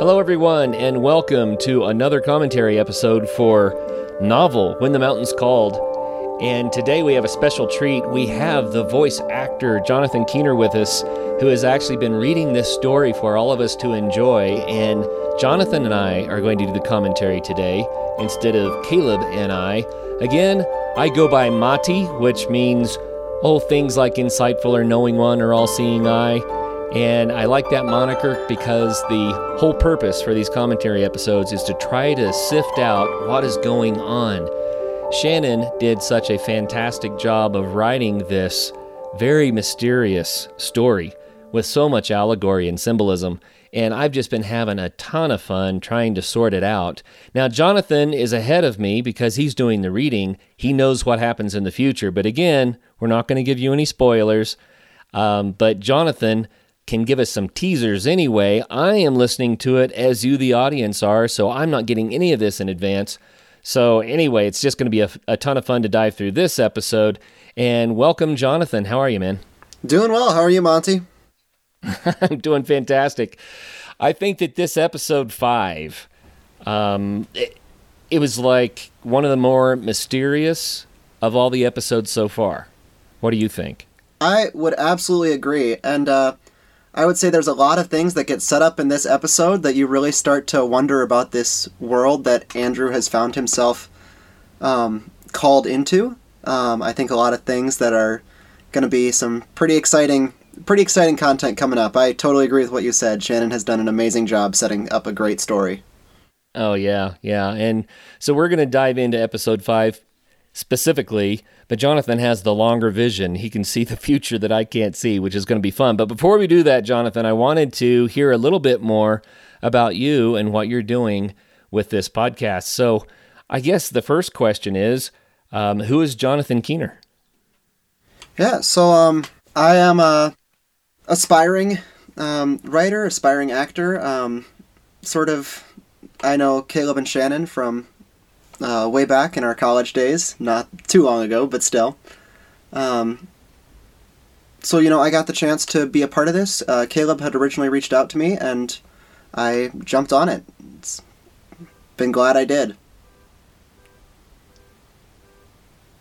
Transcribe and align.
Hello, 0.00 0.18
everyone, 0.18 0.74
and 0.74 1.02
welcome 1.02 1.58
to 1.58 1.84
another 1.84 2.22
commentary 2.22 2.78
episode 2.78 3.28
for 3.28 3.74
Novel 4.18 4.74
When 4.78 4.92
the 4.92 4.98
Mountains 4.98 5.34
Called. 5.34 5.76
And 6.40 6.72
today 6.72 7.02
we 7.02 7.12
have 7.12 7.26
a 7.26 7.28
special 7.28 7.66
treat. 7.66 8.08
We 8.08 8.26
have 8.28 8.72
the 8.72 8.84
voice 8.84 9.20
actor 9.30 9.78
Jonathan 9.86 10.24
Keener 10.24 10.56
with 10.56 10.74
us, 10.74 11.02
who 11.02 11.48
has 11.48 11.64
actually 11.64 11.98
been 11.98 12.14
reading 12.14 12.54
this 12.54 12.72
story 12.72 13.12
for 13.12 13.36
all 13.36 13.52
of 13.52 13.60
us 13.60 13.76
to 13.76 13.92
enjoy. 13.92 14.64
And 14.70 15.06
Jonathan 15.38 15.84
and 15.84 15.92
I 15.92 16.22
are 16.28 16.40
going 16.40 16.56
to 16.56 16.66
do 16.66 16.72
the 16.72 16.80
commentary 16.80 17.42
today 17.42 17.86
instead 18.18 18.56
of 18.56 18.82
Caleb 18.86 19.20
and 19.20 19.52
I. 19.52 19.84
Again, 20.22 20.64
I 20.96 21.10
go 21.10 21.28
by 21.28 21.50
Mati, 21.50 22.06
which 22.06 22.48
means, 22.48 22.96
oh, 23.42 23.60
things 23.60 23.98
like 23.98 24.14
insightful 24.14 24.72
or 24.72 24.82
knowing 24.82 25.18
one 25.18 25.42
or 25.42 25.52
all 25.52 25.66
seeing 25.66 26.06
eye. 26.06 26.40
And 26.92 27.30
I 27.30 27.44
like 27.44 27.70
that 27.70 27.84
moniker 27.84 28.44
because 28.48 29.00
the 29.02 29.56
whole 29.60 29.74
purpose 29.74 30.20
for 30.20 30.34
these 30.34 30.48
commentary 30.48 31.04
episodes 31.04 31.52
is 31.52 31.62
to 31.64 31.74
try 31.74 32.14
to 32.14 32.32
sift 32.32 32.80
out 32.80 33.28
what 33.28 33.44
is 33.44 33.56
going 33.58 33.96
on. 33.98 34.48
Shannon 35.12 35.70
did 35.78 36.02
such 36.02 36.30
a 36.30 36.38
fantastic 36.38 37.16
job 37.16 37.54
of 37.54 37.74
writing 37.74 38.18
this 38.18 38.72
very 39.18 39.52
mysterious 39.52 40.48
story 40.56 41.12
with 41.52 41.64
so 41.64 41.88
much 41.88 42.10
allegory 42.10 42.68
and 42.68 42.80
symbolism, 42.80 43.40
and 43.72 43.94
I've 43.94 44.12
just 44.12 44.30
been 44.30 44.42
having 44.42 44.80
a 44.80 44.90
ton 44.90 45.30
of 45.30 45.40
fun 45.40 45.78
trying 45.78 46.16
to 46.16 46.22
sort 46.22 46.54
it 46.54 46.64
out. 46.64 47.02
Now, 47.34 47.46
Jonathan 47.46 48.12
is 48.12 48.32
ahead 48.32 48.64
of 48.64 48.80
me 48.80 49.00
because 49.00 49.36
he's 49.36 49.54
doing 49.54 49.82
the 49.82 49.92
reading. 49.92 50.38
He 50.56 50.72
knows 50.72 51.06
what 51.06 51.20
happens 51.20 51.54
in 51.54 51.62
the 51.62 51.70
future, 51.70 52.10
but 52.10 52.26
again, 52.26 52.78
we're 52.98 53.08
not 53.08 53.28
going 53.28 53.36
to 53.36 53.48
give 53.48 53.60
you 53.60 53.72
any 53.72 53.84
spoilers. 53.84 54.56
Um, 55.12 55.52
but 55.52 55.80
Jonathan 55.80 56.46
can 56.90 57.04
give 57.04 57.20
us 57.20 57.30
some 57.30 57.48
teasers 57.48 58.04
anyway. 58.04 58.64
I 58.68 58.96
am 58.96 59.14
listening 59.14 59.56
to 59.58 59.76
it 59.76 59.92
as 59.92 60.24
you, 60.24 60.36
the 60.36 60.52
audience, 60.52 61.04
are, 61.04 61.28
so 61.28 61.48
I'm 61.48 61.70
not 61.70 61.86
getting 61.86 62.12
any 62.12 62.32
of 62.32 62.40
this 62.40 62.60
in 62.60 62.68
advance. 62.68 63.16
So, 63.62 64.00
anyway, 64.00 64.48
it's 64.48 64.60
just 64.60 64.76
going 64.76 64.86
to 64.86 64.90
be 64.90 65.00
a, 65.00 65.10
a 65.28 65.36
ton 65.36 65.56
of 65.56 65.64
fun 65.64 65.82
to 65.82 65.88
dive 65.88 66.16
through 66.16 66.32
this 66.32 66.58
episode. 66.58 67.20
And 67.56 67.94
welcome, 67.94 68.34
Jonathan. 68.34 68.86
How 68.86 68.98
are 68.98 69.08
you, 69.08 69.20
man? 69.20 69.38
Doing 69.86 70.10
well. 70.10 70.32
How 70.32 70.40
are 70.40 70.50
you, 70.50 70.62
Monty? 70.62 71.02
I'm 72.20 72.38
doing 72.38 72.64
fantastic. 72.64 73.38
I 74.00 74.12
think 74.12 74.38
that 74.38 74.56
this 74.56 74.76
episode 74.76 75.32
five, 75.32 76.08
um, 76.66 77.28
it, 77.34 77.56
it 78.10 78.18
was 78.18 78.36
like 78.36 78.90
one 79.04 79.24
of 79.24 79.30
the 79.30 79.36
more 79.36 79.76
mysterious 79.76 80.86
of 81.22 81.36
all 81.36 81.50
the 81.50 81.64
episodes 81.64 82.10
so 82.10 82.26
far. 82.26 82.66
What 83.20 83.30
do 83.30 83.36
you 83.36 83.48
think? 83.48 83.86
I 84.20 84.46
would 84.54 84.74
absolutely 84.76 85.32
agree. 85.32 85.76
And 85.84 86.08
uh, 86.08 86.34
I 86.92 87.06
would 87.06 87.16
say 87.16 87.30
there's 87.30 87.46
a 87.46 87.54
lot 87.54 87.78
of 87.78 87.86
things 87.86 88.14
that 88.14 88.26
get 88.26 88.42
set 88.42 88.62
up 88.62 88.80
in 88.80 88.88
this 88.88 89.06
episode 89.06 89.62
that 89.62 89.76
you 89.76 89.86
really 89.86 90.10
start 90.10 90.46
to 90.48 90.64
wonder 90.64 91.02
about 91.02 91.30
this 91.30 91.68
world 91.78 92.24
that 92.24 92.54
Andrew 92.56 92.90
has 92.90 93.08
found 93.08 93.36
himself 93.36 93.88
um, 94.60 95.10
called 95.32 95.66
into. 95.66 96.16
Um, 96.44 96.82
I 96.82 96.92
think 96.92 97.10
a 97.10 97.16
lot 97.16 97.32
of 97.32 97.42
things 97.42 97.78
that 97.78 97.92
are 97.92 98.22
going 98.72 98.82
to 98.82 98.88
be 98.88 99.12
some 99.12 99.44
pretty 99.54 99.76
exciting, 99.76 100.32
pretty 100.66 100.82
exciting 100.82 101.16
content 101.16 101.56
coming 101.56 101.78
up. 101.78 101.96
I 101.96 102.12
totally 102.12 102.44
agree 102.44 102.62
with 102.62 102.72
what 102.72 102.82
you 102.82 102.92
said. 102.92 103.22
Shannon 103.22 103.52
has 103.52 103.62
done 103.62 103.78
an 103.78 103.88
amazing 103.88 104.26
job 104.26 104.56
setting 104.56 104.90
up 104.90 105.06
a 105.06 105.12
great 105.12 105.40
story. 105.40 105.84
Oh 106.56 106.74
yeah, 106.74 107.14
yeah, 107.22 107.52
and 107.52 107.86
so 108.18 108.34
we're 108.34 108.48
going 108.48 108.58
to 108.58 108.66
dive 108.66 108.98
into 108.98 109.20
episode 109.20 109.62
five 109.62 110.00
specifically, 110.52 111.42
but 111.68 111.78
Jonathan 111.78 112.18
has 112.18 112.42
the 112.42 112.54
longer 112.54 112.90
vision. 112.90 113.36
He 113.36 113.50
can 113.50 113.64
see 113.64 113.84
the 113.84 113.96
future 113.96 114.38
that 114.38 114.52
I 114.52 114.64
can't 114.64 114.96
see, 114.96 115.18
which 115.18 115.34
is 115.34 115.44
going 115.44 115.58
to 115.58 115.62
be 115.62 115.70
fun. 115.70 115.96
But 115.96 116.06
before 116.06 116.38
we 116.38 116.46
do 116.46 116.62
that, 116.64 116.80
Jonathan, 116.80 117.24
I 117.24 117.32
wanted 117.32 117.72
to 117.74 118.06
hear 118.06 118.32
a 118.32 118.38
little 118.38 118.58
bit 118.60 118.80
more 118.80 119.22
about 119.62 119.96
you 119.96 120.36
and 120.36 120.52
what 120.52 120.68
you're 120.68 120.82
doing 120.82 121.34
with 121.70 121.90
this 121.90 122.08
podcast. 122.08 122.64
So, 122.64 123.06
I 123.48 123.60
guess 123.60 123.88
the 123.88 124.02
first 124.02 124.32
question 124.32 124.76
is 124.76 125.10
um, 125.52 125.80
who 125.80 126.00
is 126.00 126.14
Jonathan 126.14 126.62
Keener? 126.62 127.00
Yeah, 128.38 128.60
so 128.60 128.90
um, 128.90 129.24
I 129.54 129.76
am 129.76 130.00
a 130.00 130.34
aspiring 131.08 131.78
um, 132.16 132.60
writer, 132.64 133.04
aspiring 133.04 133.50
actor. 133.50 134.00
Um, 134.00 134.46
sort 135.02 135.28
of, 135.28 135.64
I 136.22 136.36
know 136.36 136.62
Caleb 136.62 136.96
and 136.96 137.08
Shannon 137.08 137.46
from 137.46 137.86
uh, 138.60 138.88
way 138.92 139.04
back 139.04 139.36
in 139.36 139.44
our 139.44 139.54
college 139.54 139.92
days, 139.92 140.36
not 140.38 140.68
too 140.86 141.02
long 141.02 141.22
ago, 141.22 141.46
but 141.46 141.62
still. 141.62 141.96
Um, 142.72 143.28
so, 144.62 144.78
you 144.78 144.90
know, 144.90 145.00
I 145.00 145.10
got 145.10 145.26
the 145.26 145.32
chance 145.32 145.64
to 145.66 145.86
be 145.86 146.02
a 146.02 146.08
part 146.08 146.28
of 146.28 146.34
this. 146.34 146.62
Uh, 146.66 146.86
Caleb 146.88 147.20
had 147.20 147.34
originally 147.34 147.68
reached 147.68 147.92
out 147.92 148.10
to 148.10 148.18
me, 148.18 148.36
and 148.36 148.78
I 149.34 149.70
jumped 149.84 150.12
on 150.12 150.28
it. 150.28 150.44
It's 150.78 151.02
been 151.96 152.12
glad 152.12 152.36
I 152.36 152.44
did. 152.44 152.76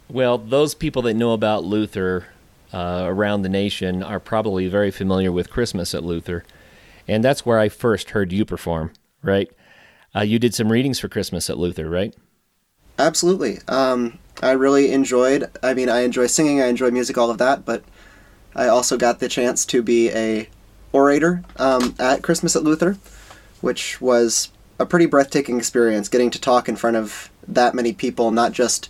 Well, 0.10 0.38
those 0.38 0.74
people 0.74 1.04
that 1.04 1.14
know 1.14 1.34
about 1.34 1.64
Luther 1.64 2.28
uh, 2.74 3.04
around 3.06 3.44
the 3.44 3.50
nation 3.50 4.04
are 4.04 4.20
probably 4.20 4.68
very 4.68 4.92
familiar 4.92 5.32
with 5.32 5.50
Christmas 5.50 5.94
at 5.94 6.04
Luther. 6.04 6.44
And 7.08 7.24
that's 7.24 7.46
where 7.46 7.60
I 7.60 7.70
first 7.70 8.12
heard 8.12 8.32
you 8.32 8.46
perform, 8.46 8.92
right? 9.22 9.50
Uh, 10.16 10.22
you 10.22 10.40
did 10.40 10.54
some 10.54 10.72
readings 10.72 11.00
for 11.00 11.10
Christmas 11.10 11.50
at 11.50 11.58
Luther, 11.58 11.90
right? 11.90 12.16
Absolutely. 13.00 13.60
Um, 13.70 14.20
I 14.44 14.52
really 14.52 14.92
enjoyed. 14.92 15.50
I 15.64 15.74
mean, 15.74 15.88
I 15.90 16.02
enjoy 16.02 16.28
singing. 16.28 16.62
I 16.62 16.68
enjoy 16.68 16.92
music, 16.92 17.18
all 17.18 17.32
of 17.32 17.38
that. 17.38 17.66
But 17.66 17.84
I 18.54 18.68
also 18.68 18.98
got 18.98 19.20
the 19.20 19.30
chance 19.30 19.66
to 19.68 19.82
be 19.82 20.12
a 20.12 20.50
orator 20.92 21.44
um, 21.56 21.96
at 21.98 22.22
Christmas 22.22 22.58
at 22.58 22.64
Luther, 22.64 22.98
which 23.62 24.02
was 24.02 24.52
a 24.80 24.86
pretty 24.86 25.06
breathtaking 25.06 25.58
experience. 25.58 26.10
Getting 26.10 26.30
to 26.32 26.42
talk 26.42 26.68
in 26.68 26.76
front 26.76 26.98
of 26.98 27.30
that 27.48 27.74
many 27.74 27.94
people, 27.94 28.32
not 28.32 28.52
just 28.52 28.90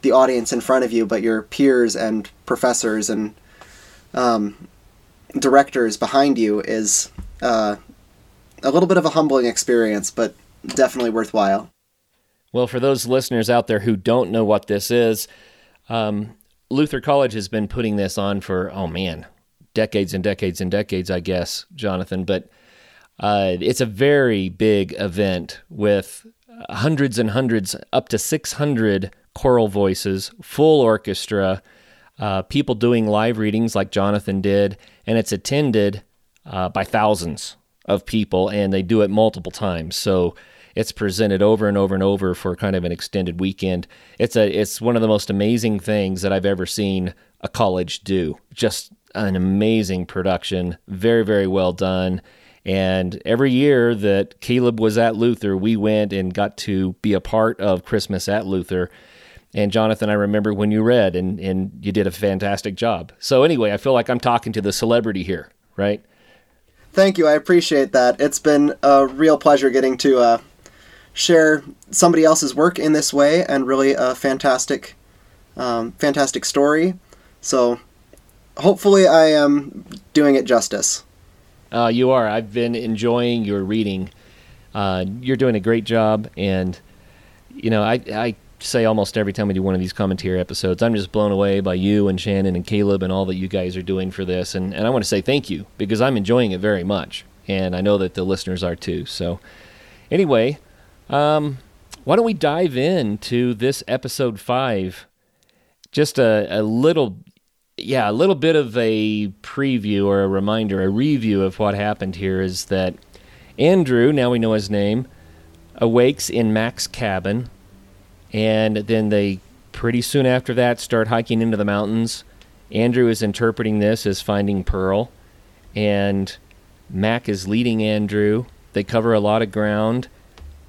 the 0.00 0.12
audience 0.12 0.54
in 0.54 0.62
front 0.62 0.84
of 0.84 0.90
you, 0.90 1.04
but 1.04 1.20
your 1.20 1.42
peers 1.42 1.94
and 1.94 2.30
professors 2.46 3.10
and 3.10 3.34
um, 4.14 4.68
directors 5.38 5.98
behind 5.98 6.38
you, 6.38 6.60
is 6.60 7.12
uh, 7.42 7.76
a 8.62 8.70
little 8.70 8.86
bit 8.86 8.96
of 8.96 9.04
a 9.04 9.10
humbling 9.10 9.44
experience, 9.44 10.10
but 10.10 10.34
definitely 10.66 11.10
worthwhile. 11.10 11.70
Well, 12.52 12.66
for 12.66 12.80
those 12.80 13.06
listeners 13.06 13.48
out 13.48 13.66
there 13.66 13.80
who 13.80 13.96
don't 13.96 14.30
know 14.30 14.44
what 14.44 14.66
this 14.66 14.90
is, 14.90 15.28
um, 15.88 16.34
Luther 16.68 17.00
College 17.00 17.32
has 17.32 17.48
been 17.48 17.68
putting 17.68 17.96
this 17.96 18.18
on 18.18 18.40
for, 18.40 18.70
oh 18.72 18.86
man, 18.86 19.26
decades 19.74 20.14
and 20.14 20.22
decades 20.22 20.60
and 20.60 20.70
decades, 20.70 21.10
I 21.10 21.20
guess, 21.20 21.66
Jonathan. 21.74 22.24
But 22.24 22.48
uh, 23.18 23.56
it's 23.60 23.80
a 23.80 23.86
very 23.86 24.48
big 24.48 24.94
event 24.98 25.60
with 25.68 26.26
hundreds 26.68 27.18
and 27.18 27.30
hundreds, 27.30 27.76
up 27.92 28.08
to 28.08 28.18
600 28.18 29.14
choral 29.34 29.68
voices, 29.68 30.32
full 30.42 30.80
orchestra, 30.80 31.62
uh, 32.18 32.42
people 32.42 32.74
doing 32.74 33.06
live 33.06 33.38
readings 33.38 33.74
like 33.74 33.90
Jonathan 33.90 34.40
did, 34.40 34.76
and 35.06 35.16
it's 35.16 35.32
attended 35.32 36.02
uh, 36.44 36.68
by 36.68 36.84
thousands 36.84 37.56
of 37.86 38.04
people, 38.04 38.48
and 38.48 38.72
they 38.72 38.82
do 38.82 39.02
it 39.02 39.10
multiple 39.10 39.52
times. 39.52 39.96
So 39.96 40.34
it's 40.74 40.92
presented 40.92 41.42
over 41.42 41.68
and 41.68 41.76
over 41.76 41.94
and 41.94 42.02
over 42.02 42.34
for 42.34 42.56
kind 42.56 42.76
of 42.76 42.84
an 42.84 42.92
extended 42.92 43.40
weekend. 43.40 43.86
It's 44.18 44.36
a 44.36 44.48
it's 44.48 44.80
one 44.80 44.96
of 44.96 45.02
the 45.02 45.08
most 45.08 45.30
amazing 45.30 45.80
things 45.80 46.22
that 46.22 46.32
I've 46.32 46.46
ever 46.46 46.66
seen 46.66 47.14
a 47.40 47.48
college 47.48 48.00
do. 48.00 48.38
Just 48.52 48.92
an 49.14 49.36
amazing 49.36 50.06
production, 50.06 50.78
very 50.88 51.24
very 51.24 51.46
well 51.46 51.72
done. 51.72 52.22
And 52.64 53.20
every 53.24 53.50
year 53.50 53.94
that 53.94 54.40
Caleb 54.40 54.80
was 54.80 54.98
at 54.98 55.16
Luther, 55.16 55.56
we 55.56 55.76
went 55.76 56.12
and 56.12 56.32
got 56.32 56.56
to 56.58 56.92
be 57.00 57.14
a 57.14 57.20
part 57.20 57.58
of 57.60 57.84
Christmas 57.84 58.28
at 58.28 58.46
Luther. 58.46 58.90
And 59.54 59.72
Jonathan, 59.72 60.10
I 60.10 60.12
remember 60.12 60.52
when 60.52 60.70
you 60.70 60.82
read 60.82 61.16
and, 61.16 61.40
and 61.40 61.72
you 61.80 61.90
did 61.90 62.06
a 62.06 62.10
fantastic 62.10 62.74
job. 62.74 63.12
So 63.18 63.42
anyway, 63.42 63.72
I 63.72 63.78
feel 63.78 63.94
like 63.94 64.08
I'm 64.08 64.20
talking 64.20 64.52
to 64.52 64.60
the 64.60 64.72
celebrity 64.72 65.22
here, 65.22 65.50
right? 65.76 66.04
Thank 66.92 67.18
you. 67.18 67.26
I 67.26 67.32
appreciate 67.32 67.92
that. 67.92 68.20
It's 68.20 68.38
been 68.38 68.74
a 68.82 69.06
real 69.06 69.38
pleasure 69.38 69.70
getting 69.70 69.96
to 69.98 70.18
uh, 70.18 70.38
share 71.20 71.62
somebody 71.90 72.24
else's 72.24 72.54
work 72.54 72.78
in 72.78 72.94
this 72.94 73.12
way 73.12 73.44
and 73.44 73.66
really 73.66 73.92
a 73.92 74.14
fantastic, 74.14 74.94
um, 75.56 75.92
fantastic 75.92 76.46
story. 76.46 76.94
So 77.42 77.78
hopefully 78.56 79.06
I 79.06 79.26
am 79.26 79.84
doing 80.14 80.34
it 80.34 80.46
justice. 80.46 81.04
Uh, 81.70 81.90
you 81.92 82.10
are. 82.10 82.26
I've 82.26 82.52
been 82.52 82.74
enjoying 82.74 83.44
your 83.44 83.62
reading. 83.62 84.10
Uh, 84.74 85.04
you're 85.20 85.36
doing 85.36 85.54
a 85.54 85.60
great 85.60 85.84
job, 85.84 86.28
and 86.36 86.78
you 87.54 87.70
know 87.70 87.82
I, 87.82 88.00
I 88.12 88.34
say 88.58 88.84
almost 88.84 89.16
every 89.16 89.32
time 89.32 89.48
we 89.48 89.54
do 89.54 89.62
one 89.62 89.74
of 89.74 89.80
these 89.80 89.92
commentary 89.92 90.40
episodes, 90.40 90.82
I'm 90.82 90.94
just 90.94 91.12
blown 91.12 91.32
away 91.32 91.60
by 91.60 91.74
you 91.74 92.08
and 92.08 92.20
Shannon 92.20 92.56
and 92.56 92.66
Caleb 92.66 93.02
and 93.02 93.12
all 93.12 93.24
that 93.26 93.36
you 93.36 93.46
guys 93.46 93.76
are 93.76 93.82
doing 93.82 94.10
for 94.10 94.24
this, 94.24 94.54
and 94.54 94.74
and 94.74 94.86
I 94.86 94.90
want 94.90 95.04
to 95.04 95.08
say 95.08 95.20
thank 95.20 95.50
you 95.50 95.66
because 95.76 96.00
I'm 96.00 96.16
enjoying 96.16 96.52
it 96.52 96.60
very 96.60 96.82
much, 96.82 97.24
and 97.46 97.76
I 97.76 97.82
know 97.82 97.98
that 97.98 98.14
the 98.14 98.24
listeners 98.24 98.64
are 98.64 98.76
too. 98.76 99.06
So 99.06 99.38
anyway, 100.10 100.58
um, 101.10 101.58
why 102.04 102.16
don't 102.16 102.24
we 102.24 102.34
dive 102.34 102.76
into 102.76 103.54
this 103.54 103.82
episode 103.86 104.40
five? 104.40 105.06
Just 105.92 106.18
a, 106.18 106.46
a 106.50 106.62
little, 106.62 107.18
yeah, 107.76 108.08
a 108.08 108.12
little 108.12 108.34
bit 108.34 108.56
of 108.56 108.76
a 108.78 109.28
preview 109.42 110.06
or 110.06 110.22
a 110.22 110.28
reminder, 110.28 110.82
a 110.82 110.88
review 110.88 111.42
of 111.42 111.58
what 111.58 111.74
happened 111.74 112.16
here 112.16 112.40
is 112.40 112.66
that 112.66 112.94
Andrew, 113.58 114.12
now 114.12 114.30
we 114.30 114.38
know 114.38 114.52
his 114.52 114.70
name, 114.70 115.06
awakes 115.76 116.30
in 116.30 116.52
Mac's 116.52 116.86
cabin, 116.86 117.50
and 118.32 118.76
then 118.76 119.08
they 119.08 119.40
pretty 119.72 120.02
soon 120.02 120.26
after 120.26 120.54
that 120.54 120.78
start 120.80 121.08
hiking 121.08 121.42
into 121.42 121.56
the 121.56 121.64
mountains. 121.64 122.24
Andrew 122.70 123.08
is 123.08 123.22
interpreting 123.22 123.80
this 123.80 124.06
as 124.06 124.20
finding 124.20 124.62
Pearl, 124.62 125.10
and 125.74 126.36
Mac 126.88 127.28
is 127.28 127.48
leading 127.48 127.82
Andrew. 127.82 128.46
They 128.72 128.84
cover 128.84 129.12
a 129.12 129.20
lot 129.20 129.42
of 129.42 129.50
ground, 129.50 130.08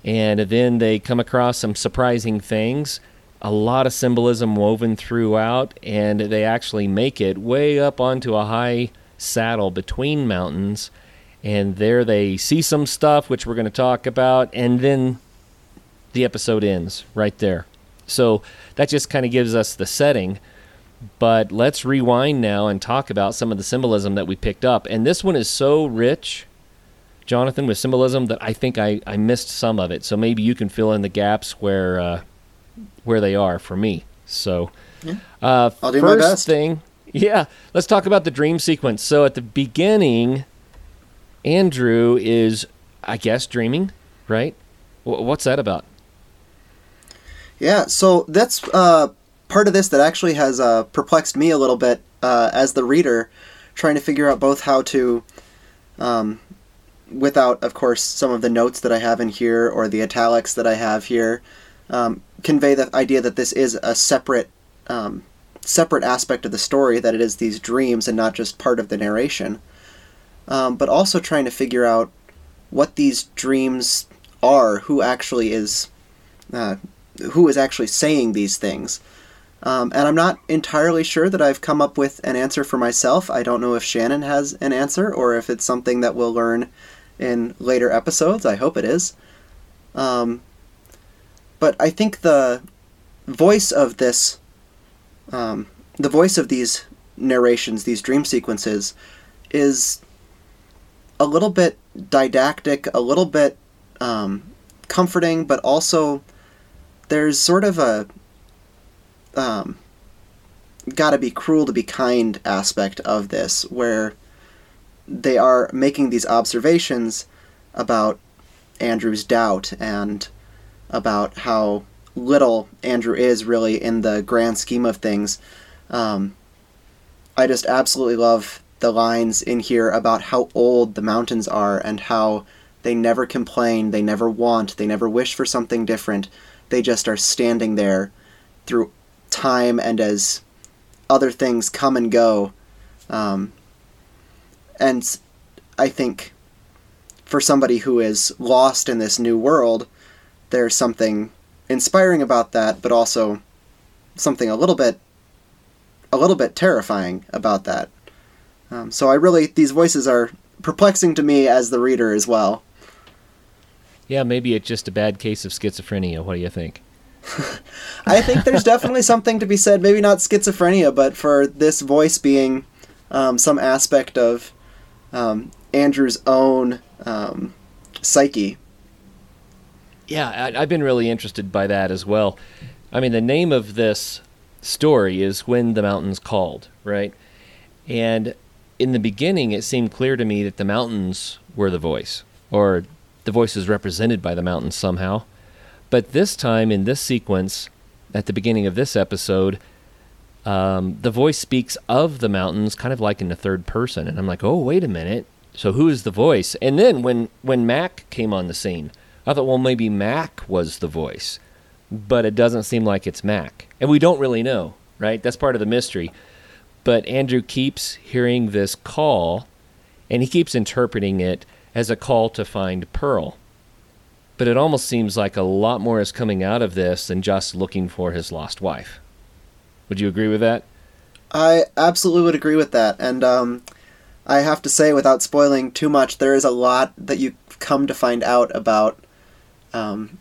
and 0.04 0.40
then 0.40 0.80
they 0.80 1.00
come 1.00 1.20
across 1.20 1.58
some 1.58 1.76
surprising 1.76 2.40
things. 2.40 3.00
A 3.42 3.52
lot 3.52 3.88
of 3.88 3.94
symbolism 3.94 4.56
woven 4.56 4.96
throughout, 4.96 5.80
and 5.82 6.20
they 6.20 6.44
actually 6.44 6.88
make 6.88 7.20
it 7.20 7.38
way 7.38 7.80
up 7.80 8.00
onto 8.00 8.36
a 8.36 8.46
high 8.46 8.92
saddle 9.18 9.72
between 9.72 10.28
mountains. 10.28 10.92
And 11.44 11.78
there 11.78 12.06
they 12.06 12.38
see 12.38 12.62
some 12.62 12.86
stuff, 12.86 13.30
which 13.30 13.46
we're 13.46 13.56
going 13.56 13.66
to 13.66 13.72
talk 13.72 14.06
about, 14.06 14.50
and 14.54 14.80
then 14.80 15.18
the 16.14 16.24
episode 16.24 16.64
ends 16.64 17.04
right 17.16 17.36
there. 17.40 17.66
So 18.06 18.44
that 18.76 18.90
just 18.90 19.10
kind 19.10 19.26
of 19.26 19.32
gives 19.32 19.56
us 19.56 19.74
the 19.74 19.86
setting. 19.86 20.40
But 21.18 21.52
let's 21.52 21.84
rewind 21.84 22.42
now 22.42 22.68
and 22.68 22.80
talk 22.80 23.10
about 23.10 23.34
some 23.34 23.52
of 23.52 23.58
the 23.58 23.64
symbolism 23.64 24.14
that 24.16 24.28
we 24.28 24.36
picked 24.36 24.66
up. 24.66 24.86
And 24.88 25.06
this 25.06 25.24
one 25.24 25.36
is 25.36 25.50
so 25.50 25.86
rich, 25.86 26.46
Jonathan, 27.26 27.68
with 27.68 27.78
symbolism 27.78 28.26
that 28.28 28.38
I 28.42 28.54
think 28.54 28.78
I, 28.78 29.00
I 29.08 29.18
missed 29.18 29.50
some 29.50 29.80
of 29.80 29.92
it. 29.92 30.04
So 30.04 30.18
maybe 30.18 30.42
you 30.44 30.56
can 30.56 30.70
fill 30.70 30.92
in 30.94 31.02
the 31.02 31.10
gaps 31.10 31.54
where 31.62 32.00
uh, 32.00 32.22
where 33.04 33.22
they 33.22 33.36
are 33.36 33.60
for 33.60 33.76
me. 33.78 34.06
So, 34.26 34.72
Yeah. 35.04 35.16
uh, 35.42 35.72
I'll 35.84 35.92
do 35.92 36.00
first 36.00 36.20
my 36.20 36.30
best. 36.30 36.46
thing, 36.46 36.82
yeah, 37.12 37.46
let's 37.74 37.88
talk 37.88 38.06
about 38.06 38.24
the 38.24 38.32
dream 38.32 38.60
sequence. 38.60 39.02
So 39.02 39.26
at 39.26 39.36
the 39.36 39.42
beginning, 39.42 40.46
Andrew 41.44 42.18
is, 42.22 42.66
I 43.04 43.18
guess, 43.18 43.46
dreaming, 43.48 43.92
right? 44.28 44.56
Wh- 45.04 45.20
What's 45.22 45.44
that 45.44 45.60
about? 45.60 45.84
Yeah, 47.60 47.86
so 47.88 48.26
that's 48.28 48.64
uh, 48.74 49.10
part 49.48 49.68
of 49.68 49.74
this 49.74 49.90
that 49.90 50.02
actually 50.02 50.34
has 50.36 50.60
uh, 50.60 50.84
perplexed 50.86 51.36
me 51.38 51.50
a 51.52 51.58
little 51.58 51.78
bit 51.78 52.02
uh, 52.24 52.50
as 52.54 52.74
the 52.74 52.84
reader, 52.84 53.30
trying 53.76 53.96
to 53.96 54.02
figure 54.02 54.30
out 54.30 54.40
both 54.40 54.62
how 54.62 54.82
to, 54.84 55.24
um, 56.00 56.40
without, 57.14 57.64
of 57.64 57.74
course, 57.74 58.02
some 58.02 58.32
of 58.32 58.42
the 58.42 58.50
notes 58.50 58.80
that 58.82 58.92
I 58.92 59.00
have 59.00 59.20
in 59.20 59.30
here 59.30 59.70
or 59.70 59.88
the 59.88 60.02
italics 60.02 60.54
that 60.54 60.68
I 60.68 60.76
have 60.76 61.06
here, 61.06 61.42
um, 61.90 62.22
convey 62.44 62.76
the 62.76 62.94
idea 62.96 63.22
that 63.22 63.36
this 63.36 63.52
is 63.54 63.76
a 63.84 63.96
separate, 63.96 64.50
um, 64.88 65.24
separate 65.62 66.04
aspect 66.04 66.46
of 66.46 66.52
the 66.52 66.58
story, 66.58 67.00
that 67.00 67.16
it 67.16 67.22
is 67.22 67.36
these 67.36 67.60
dreams 67.60 68.08
and 68.08 68.18
not 68.18 68.34
just 68.34 68.58
part 68.58 68.80
of 68.80 68.90
the 68.90 68.98
narration. 68.98 69.62
Um, 70.48 70.76
but 70.76 70.90
also 70.90 71.20
trying 71.20 71.46
to 71.46 71.52
figure 71.52 71.86
out 71.86 72.12
what 72.72 72.96
these 72.96 73.24
dreams 73.36 74.08
are, 74.42 74.80
who 74.80 75.02
actually 75.02 75.52
is. 75.54 75.90
Uh, 76.52 76.76
who 77.32 77.48
is 77.48 77.58
actually 77.58 77.88
saying 77.88 78.34
these 78.34 78.58
things. 78.58 79.00
Um, 79.64 79.92
and 79.94 80.08
I'm 80.08 80.16
not 80.16 80.40
entirely 80.48 81.04
sure 81.04 81.30
that 81.30 81.42
I've 81.42 81.62
come 81.62 81.82
up 81.82 81.98
with 81.98 82.20
an 82.24 82.36
answer 82.36 82.64
for 82.64 82.78
myself. 82.78 83.30
I 83.30 83.44
don't 83.44 83.62
know 83.62 83.76
if 83.76 83.84
Shannon 83.84 84.24
has 84.24 84.54
an 84.54 84.74
answer 84.74 85.14
or 85.14 85.36
if 85.36 85.50
it's 85.50 85.66
something 85.66 86.02
that 86.02 86.16
we'll 86.16 86.34
learn 86.34 86.70
in 87.22 87.56
later 87.60 87.92
episodes. 87.92 88.46
I 88.46 88.56
hope 88.56 88.76
it 88.76 88.84
is. 88.84 89.16
Um, 89.96 90.42
but 91.60 91.76
I 91.80 91.90
think 91.90 92.22
the 92.22 92.62
voice 93.28 93.72
of 93.72 93.98
this, 93.98 94.40
um, 95.32 95.68
the 95.98 96.10
voice 96.10 96.38
of 96.38 96.48
these 96.48 96.86
narrations, 97.16 97.84
these 97.84 98.02
dream 98.02 98.26
sequences, 98.26 98.96
is 99.52 100.02
a 101.20 101.26
little 101.26 101.52
bit 101.52 101.78
didactic, 102.10 102.88
a 102.94 103.00
little 103.00 103.26
bit 103.26 103.58
um, 104.00 104.42
comforting, 104.88 105.46
but 105.46 105.60
also 105.60 106.24
there's 107.10 107.38
sort 107.38 107.64
of 107.64 107.78
a 107.78 108.08
um, 109.36 109.78
gotta 110.96 111.18
be 111.18 111.30
cruel 111.30 111.66
to 111.66 111.74
be 111.74 111.84
kind 111.84 112.40
aspect 112.44 113.00
of 113.02 113.30
this 113.30 113.70
where 113.70 114.16
they 115.08 115.38
are 115.38 115.70
making 115.74 116.10
these 116.10 116.26
observations 116.26 117.28
about 117.74 118.20
Andrew's 118.80 119.24
doubt 119.24 119.74
and 119.80 120.28
about 120.90 121.40
how 121.40 121.84
little 122.16 122.68
Andrew 122.84 123.16
is 123.16 123.46
really 123.46 123.82
in 123.82 124.02
the 124.02 124.22
grand 124.22 124.58
scheme 124.58 124.86
of 124.86 124.98
things. 124.98 125.40
Um, 125.90 126.36
I 127.38 127.48
just 127.48 127.66
absolutely 127.66 128.18
love 128.18 128.62
the 128.80 128.92
lines 128.92 129.42
in 129.42 129.60
here 129.60 129.90
about 129.90 130.24
how 130.24 130.50
old 130.54 130.96
the 130.96 131.02
mountains 131.02 131.48
are 131.48 131.80
and 131.80 132.00
how 132.00 132.46
they 132.84 132.96
never 132.96 133.26
complain, 133.26 133.92
they 133.92 134.02
never 134.02 134.30
want, 134.30 134.78
they 134.78 134.88
never 134.88 135.08
wish 135.08 135.36
for 135.36 135.46
something 135.46 135.86
different. 135.86 136.28
They 136.70 136.82
just 136.82 137.08
are 137.08 137.18
standing 137.18 137.76
there 137.76 138.12
through 138.66 138.92
time 139.30 139.80
and 139.80 140.00
as 140.00 140.42
other 141.10 141.32
things 141.32 141.70
come 141.70 141.96
and 141.96 142.12
go. 142.12 142.54
Um, 143.10 143.54
and 144.82 145.20
I 145.78 145.88
think 145.88 146.34
for 147.24 147.40
somebody 147.40 147.78
who 147.78 148.00
is 148.00 148.34
lost 148.40 148.90
in 148.90 148.98
this 148.98 149.20
new 149.20 149.38
world, 149.38 149.88
there's 150.50 150.76
something 150.76 151.32
inspiring 151.70 152.22
about 152.22 152.52
that, 152.52 152.82
but 152.82 152.92
also 152.92 153.42
something 154.16 154.50
a 154.50 154.56
little 154.56 154.76
bit 154.76 155.00
a 156.12 156.18
little 156.18 156.36
bit 156.36 156.58
terrifying 156.58 157.24
about 157.32 157.64
that. 157.64 157.90
Um, 158.70 158.92
so 158.92 159.10
I 159.10 159.14
really 159.14 159.48
these 159.48 159.72
voices 159.72 160.08
are 160.08 160.32
perplexing 160.62 161.16
to 161.16 161.24
me 161.24 161.48
as 161.48 161.70
the 161.70 161.80
reader 161.80 162.14
as 162.14 162.28
well. 162.28 162.64
Yeah, 164.08 164.24
maybe 164.24 164.56
it's 164.56 164.68
just 164.68 164.90
a 164.90 164.92
bad 164.92 165.20
case 165.20 165.46
of 165.46 165.52
schizophrenia. 165.52 166.24
What 166.24 166.34
do 166.34 166.42
you 166.42 166.50
think? 166.50 166.82
I 168.06 168.22
think 168.22 168.44
there's 168.44 168.64
definitely 168.64 169.04
something 169.04 169.40
to 169.40 169.46
be 169.46 169.56
said, 169.56 169.82
maybe 169.82 170.02
not 170.02 170.18
schizophrenia, 170.18 170.94
but 170.94 171.16
for 171.16 171.48
this 171.48 171.82
voice 171.82 172.18
being 172.18 172.66
um, 173.12 173.38
some 173.38 173.60
aspect 173.60 174.18
of 174.18 174.52
um, 175.14 175.52
Andrew's 175.74 176.22
own 176.26 176.80
um, 177.06 177.54
psyche. 178.02 178.58
Yeah, 180.08 180.30
I, 180.30 180.62
I've 180.62 180.70
been 180.70 180.84
really 180.84 181.10
interested 181.10 181.52
by 181.52 181.68
that 181.68 181.92
as 181.92 182.06
well. 182.06 182.38
I 182.92 183.00
mean, 183.00 183.12
the 183.12 183.22
name 183.22 183.52
of 183.52 183.76
this 183.76 184.22
story 184.62 185.22
is 185.22 185.48
When 185.48 185.74
the 185.74 185.82
Mountains 185.82 186.20
Called, 186.20 186.68
right? 186.84 187.14
And 187.88 188.36
in 188.78 188.92
the 188.92 189.00
beginning, 189.00 189.52
it 189.52 189.64
seemed 189.64 189.92
clear 189.92 190.18
to 190.18 190.26
me 190.26 190.44
that 190.44 190.58
the 190.58 190.66
mountains 190.66 191.40
were 191.56 191.70
the 191.70 191.80
voice, 191.80 192.24
or 192.50 192.84
the 193.24 193.32
voice 193.32 193.56
is 193.56 193.70
represented 193.70 194.22
by 194.22 194.36
the 194.36 194.42
mountains 194.42 194.76
somehow. 194.76 195.24
But 195.90 196.12
this 196.12 196.36
time, 196.36 196.72
in 196.72 196.86
this 196.86 197.00
sequence, 197.02 197.70
at 198.14 198.26
the 198.26 198.34
beginning 198.34 198.66
of 198.66 198.76
this 198.76 198.96
episode, 198.96 199.60
um, 200.46 200.98
the 201.02 201.12
voice 201.12 201.38
speaks 201.38 201.78
of 201.88 202.20
the 202.20 202.30
mountains 202.30 202.76
kind 202.76 202.94
of 202.94 203.00
like 203.00 203.22
in 203.22 203.30
the 203.30 203.36
third 203.36 203.66
person. 203.66 204.08
And 204.08 204.18
I'm 204.18 204.28
like, 204.28 204.44
oh, 204.44 204.58
wait 204.58 204.84
a 204.84 204.88
minute. 204.88 205.26
So 205.54 205.74
who 205.74 205.90
is 205.90 206.04
the 206.04 206.12
voice? 206.12 206.56
And 206.62 206.80
then 206.80 207.02
when, 207.02 207.30
when 207.42 207.66
Mac 207.66 208.06
came 208.10 208.34
on 208.34 208.48
the 208.48 208.54
scene, 208.54 208.92
I 209.26 209.34
thought, 209.34 209.46
well, 209.46 209.58
maybe 209.58 209.90
Mac 209.90 210.44
was 210.48 210.80
the 210.80 210.88
voice. 210.88 211.40
But 211.92 212.26
it 212.26 212.36
doesn't 212.36 212.64
seem 212.64 212.86
like 212.86 213.06
it's 213.06 213.24
Mac. 213.24 213.68
And 213.80 213.90
we 213.90 214.00
don't 214.00 214.20
really 214.20 214.42
know, 214.42 214.76
right? 214.98 215.22
That's 215.22 215.36
part 215.36 215.56
of 215.56 215.60
the 215.60 215.66
mystery. 215.66 216.12
But 216.84 217.06
Andrew 217.08 217.42
keeps 217.42 217.96
hearing 217.96 218.52
this 218.52 218.74
call, 218.74 219.48
and 220.10 220.24
he 220.24 220.28
keeps 220.28 220.56
interpreting 220.56 221.20
it 221.20 221.46
as 221.76 221.90
a 221.90 221.96
call 221.96 222.30
to 222.32 222.46
find 222.46 222.92
Pearl. 222.94 223.38
But 224.38 224.48
it 224.48 224.58
almost 224.58 224.88
seems 224.88 225.16
like 225.16 225.38
a 225.38 225.44
lot 225.44 225.82
more 225.82 226.00
is 226.00 226.12
coming 226.12 226.42
out 226.42 226.64
of 226.64 226.74
this 226.74 227.08
than 227.08 227.22
just 227.22 227.54
looking 227.54 227.88
for 227.88 228.12
his 228.14 228.32
lost 228.32 228.62
wife. 228.62 229.00
Would 229.92 230.00
you 230.00 230.08
agree 230.08 230.30
with 230.30 230.40
that? 230.40 230.64
I 231.34 231.66
absolutely 231.76 232.22
would 232.22 232.34
agree 232.34 232.56
with 232.56 232.72
that. 232.72 232.96
And 232.98 233.26
um, 233.26 233.62
I 234.26 234.38
have 234.38 234.62
to 234.62 234.70
say, 234.70 234.94
without 234.94 235.22
spoiling 235.22 235.70
too 235.70 235.90
much, 235.90 236.18
there 236.18 236.34
is 236.34 236.46
a 236.46 236.50
lot 236.50 236.94
that 236.96 237.20
you 237.20 237.36
come 237.60 237.88
to 237.88 237.94
find 237.94 238.24
out 238.24 238.56
about 238.56 239.04
um, 239.74 240.18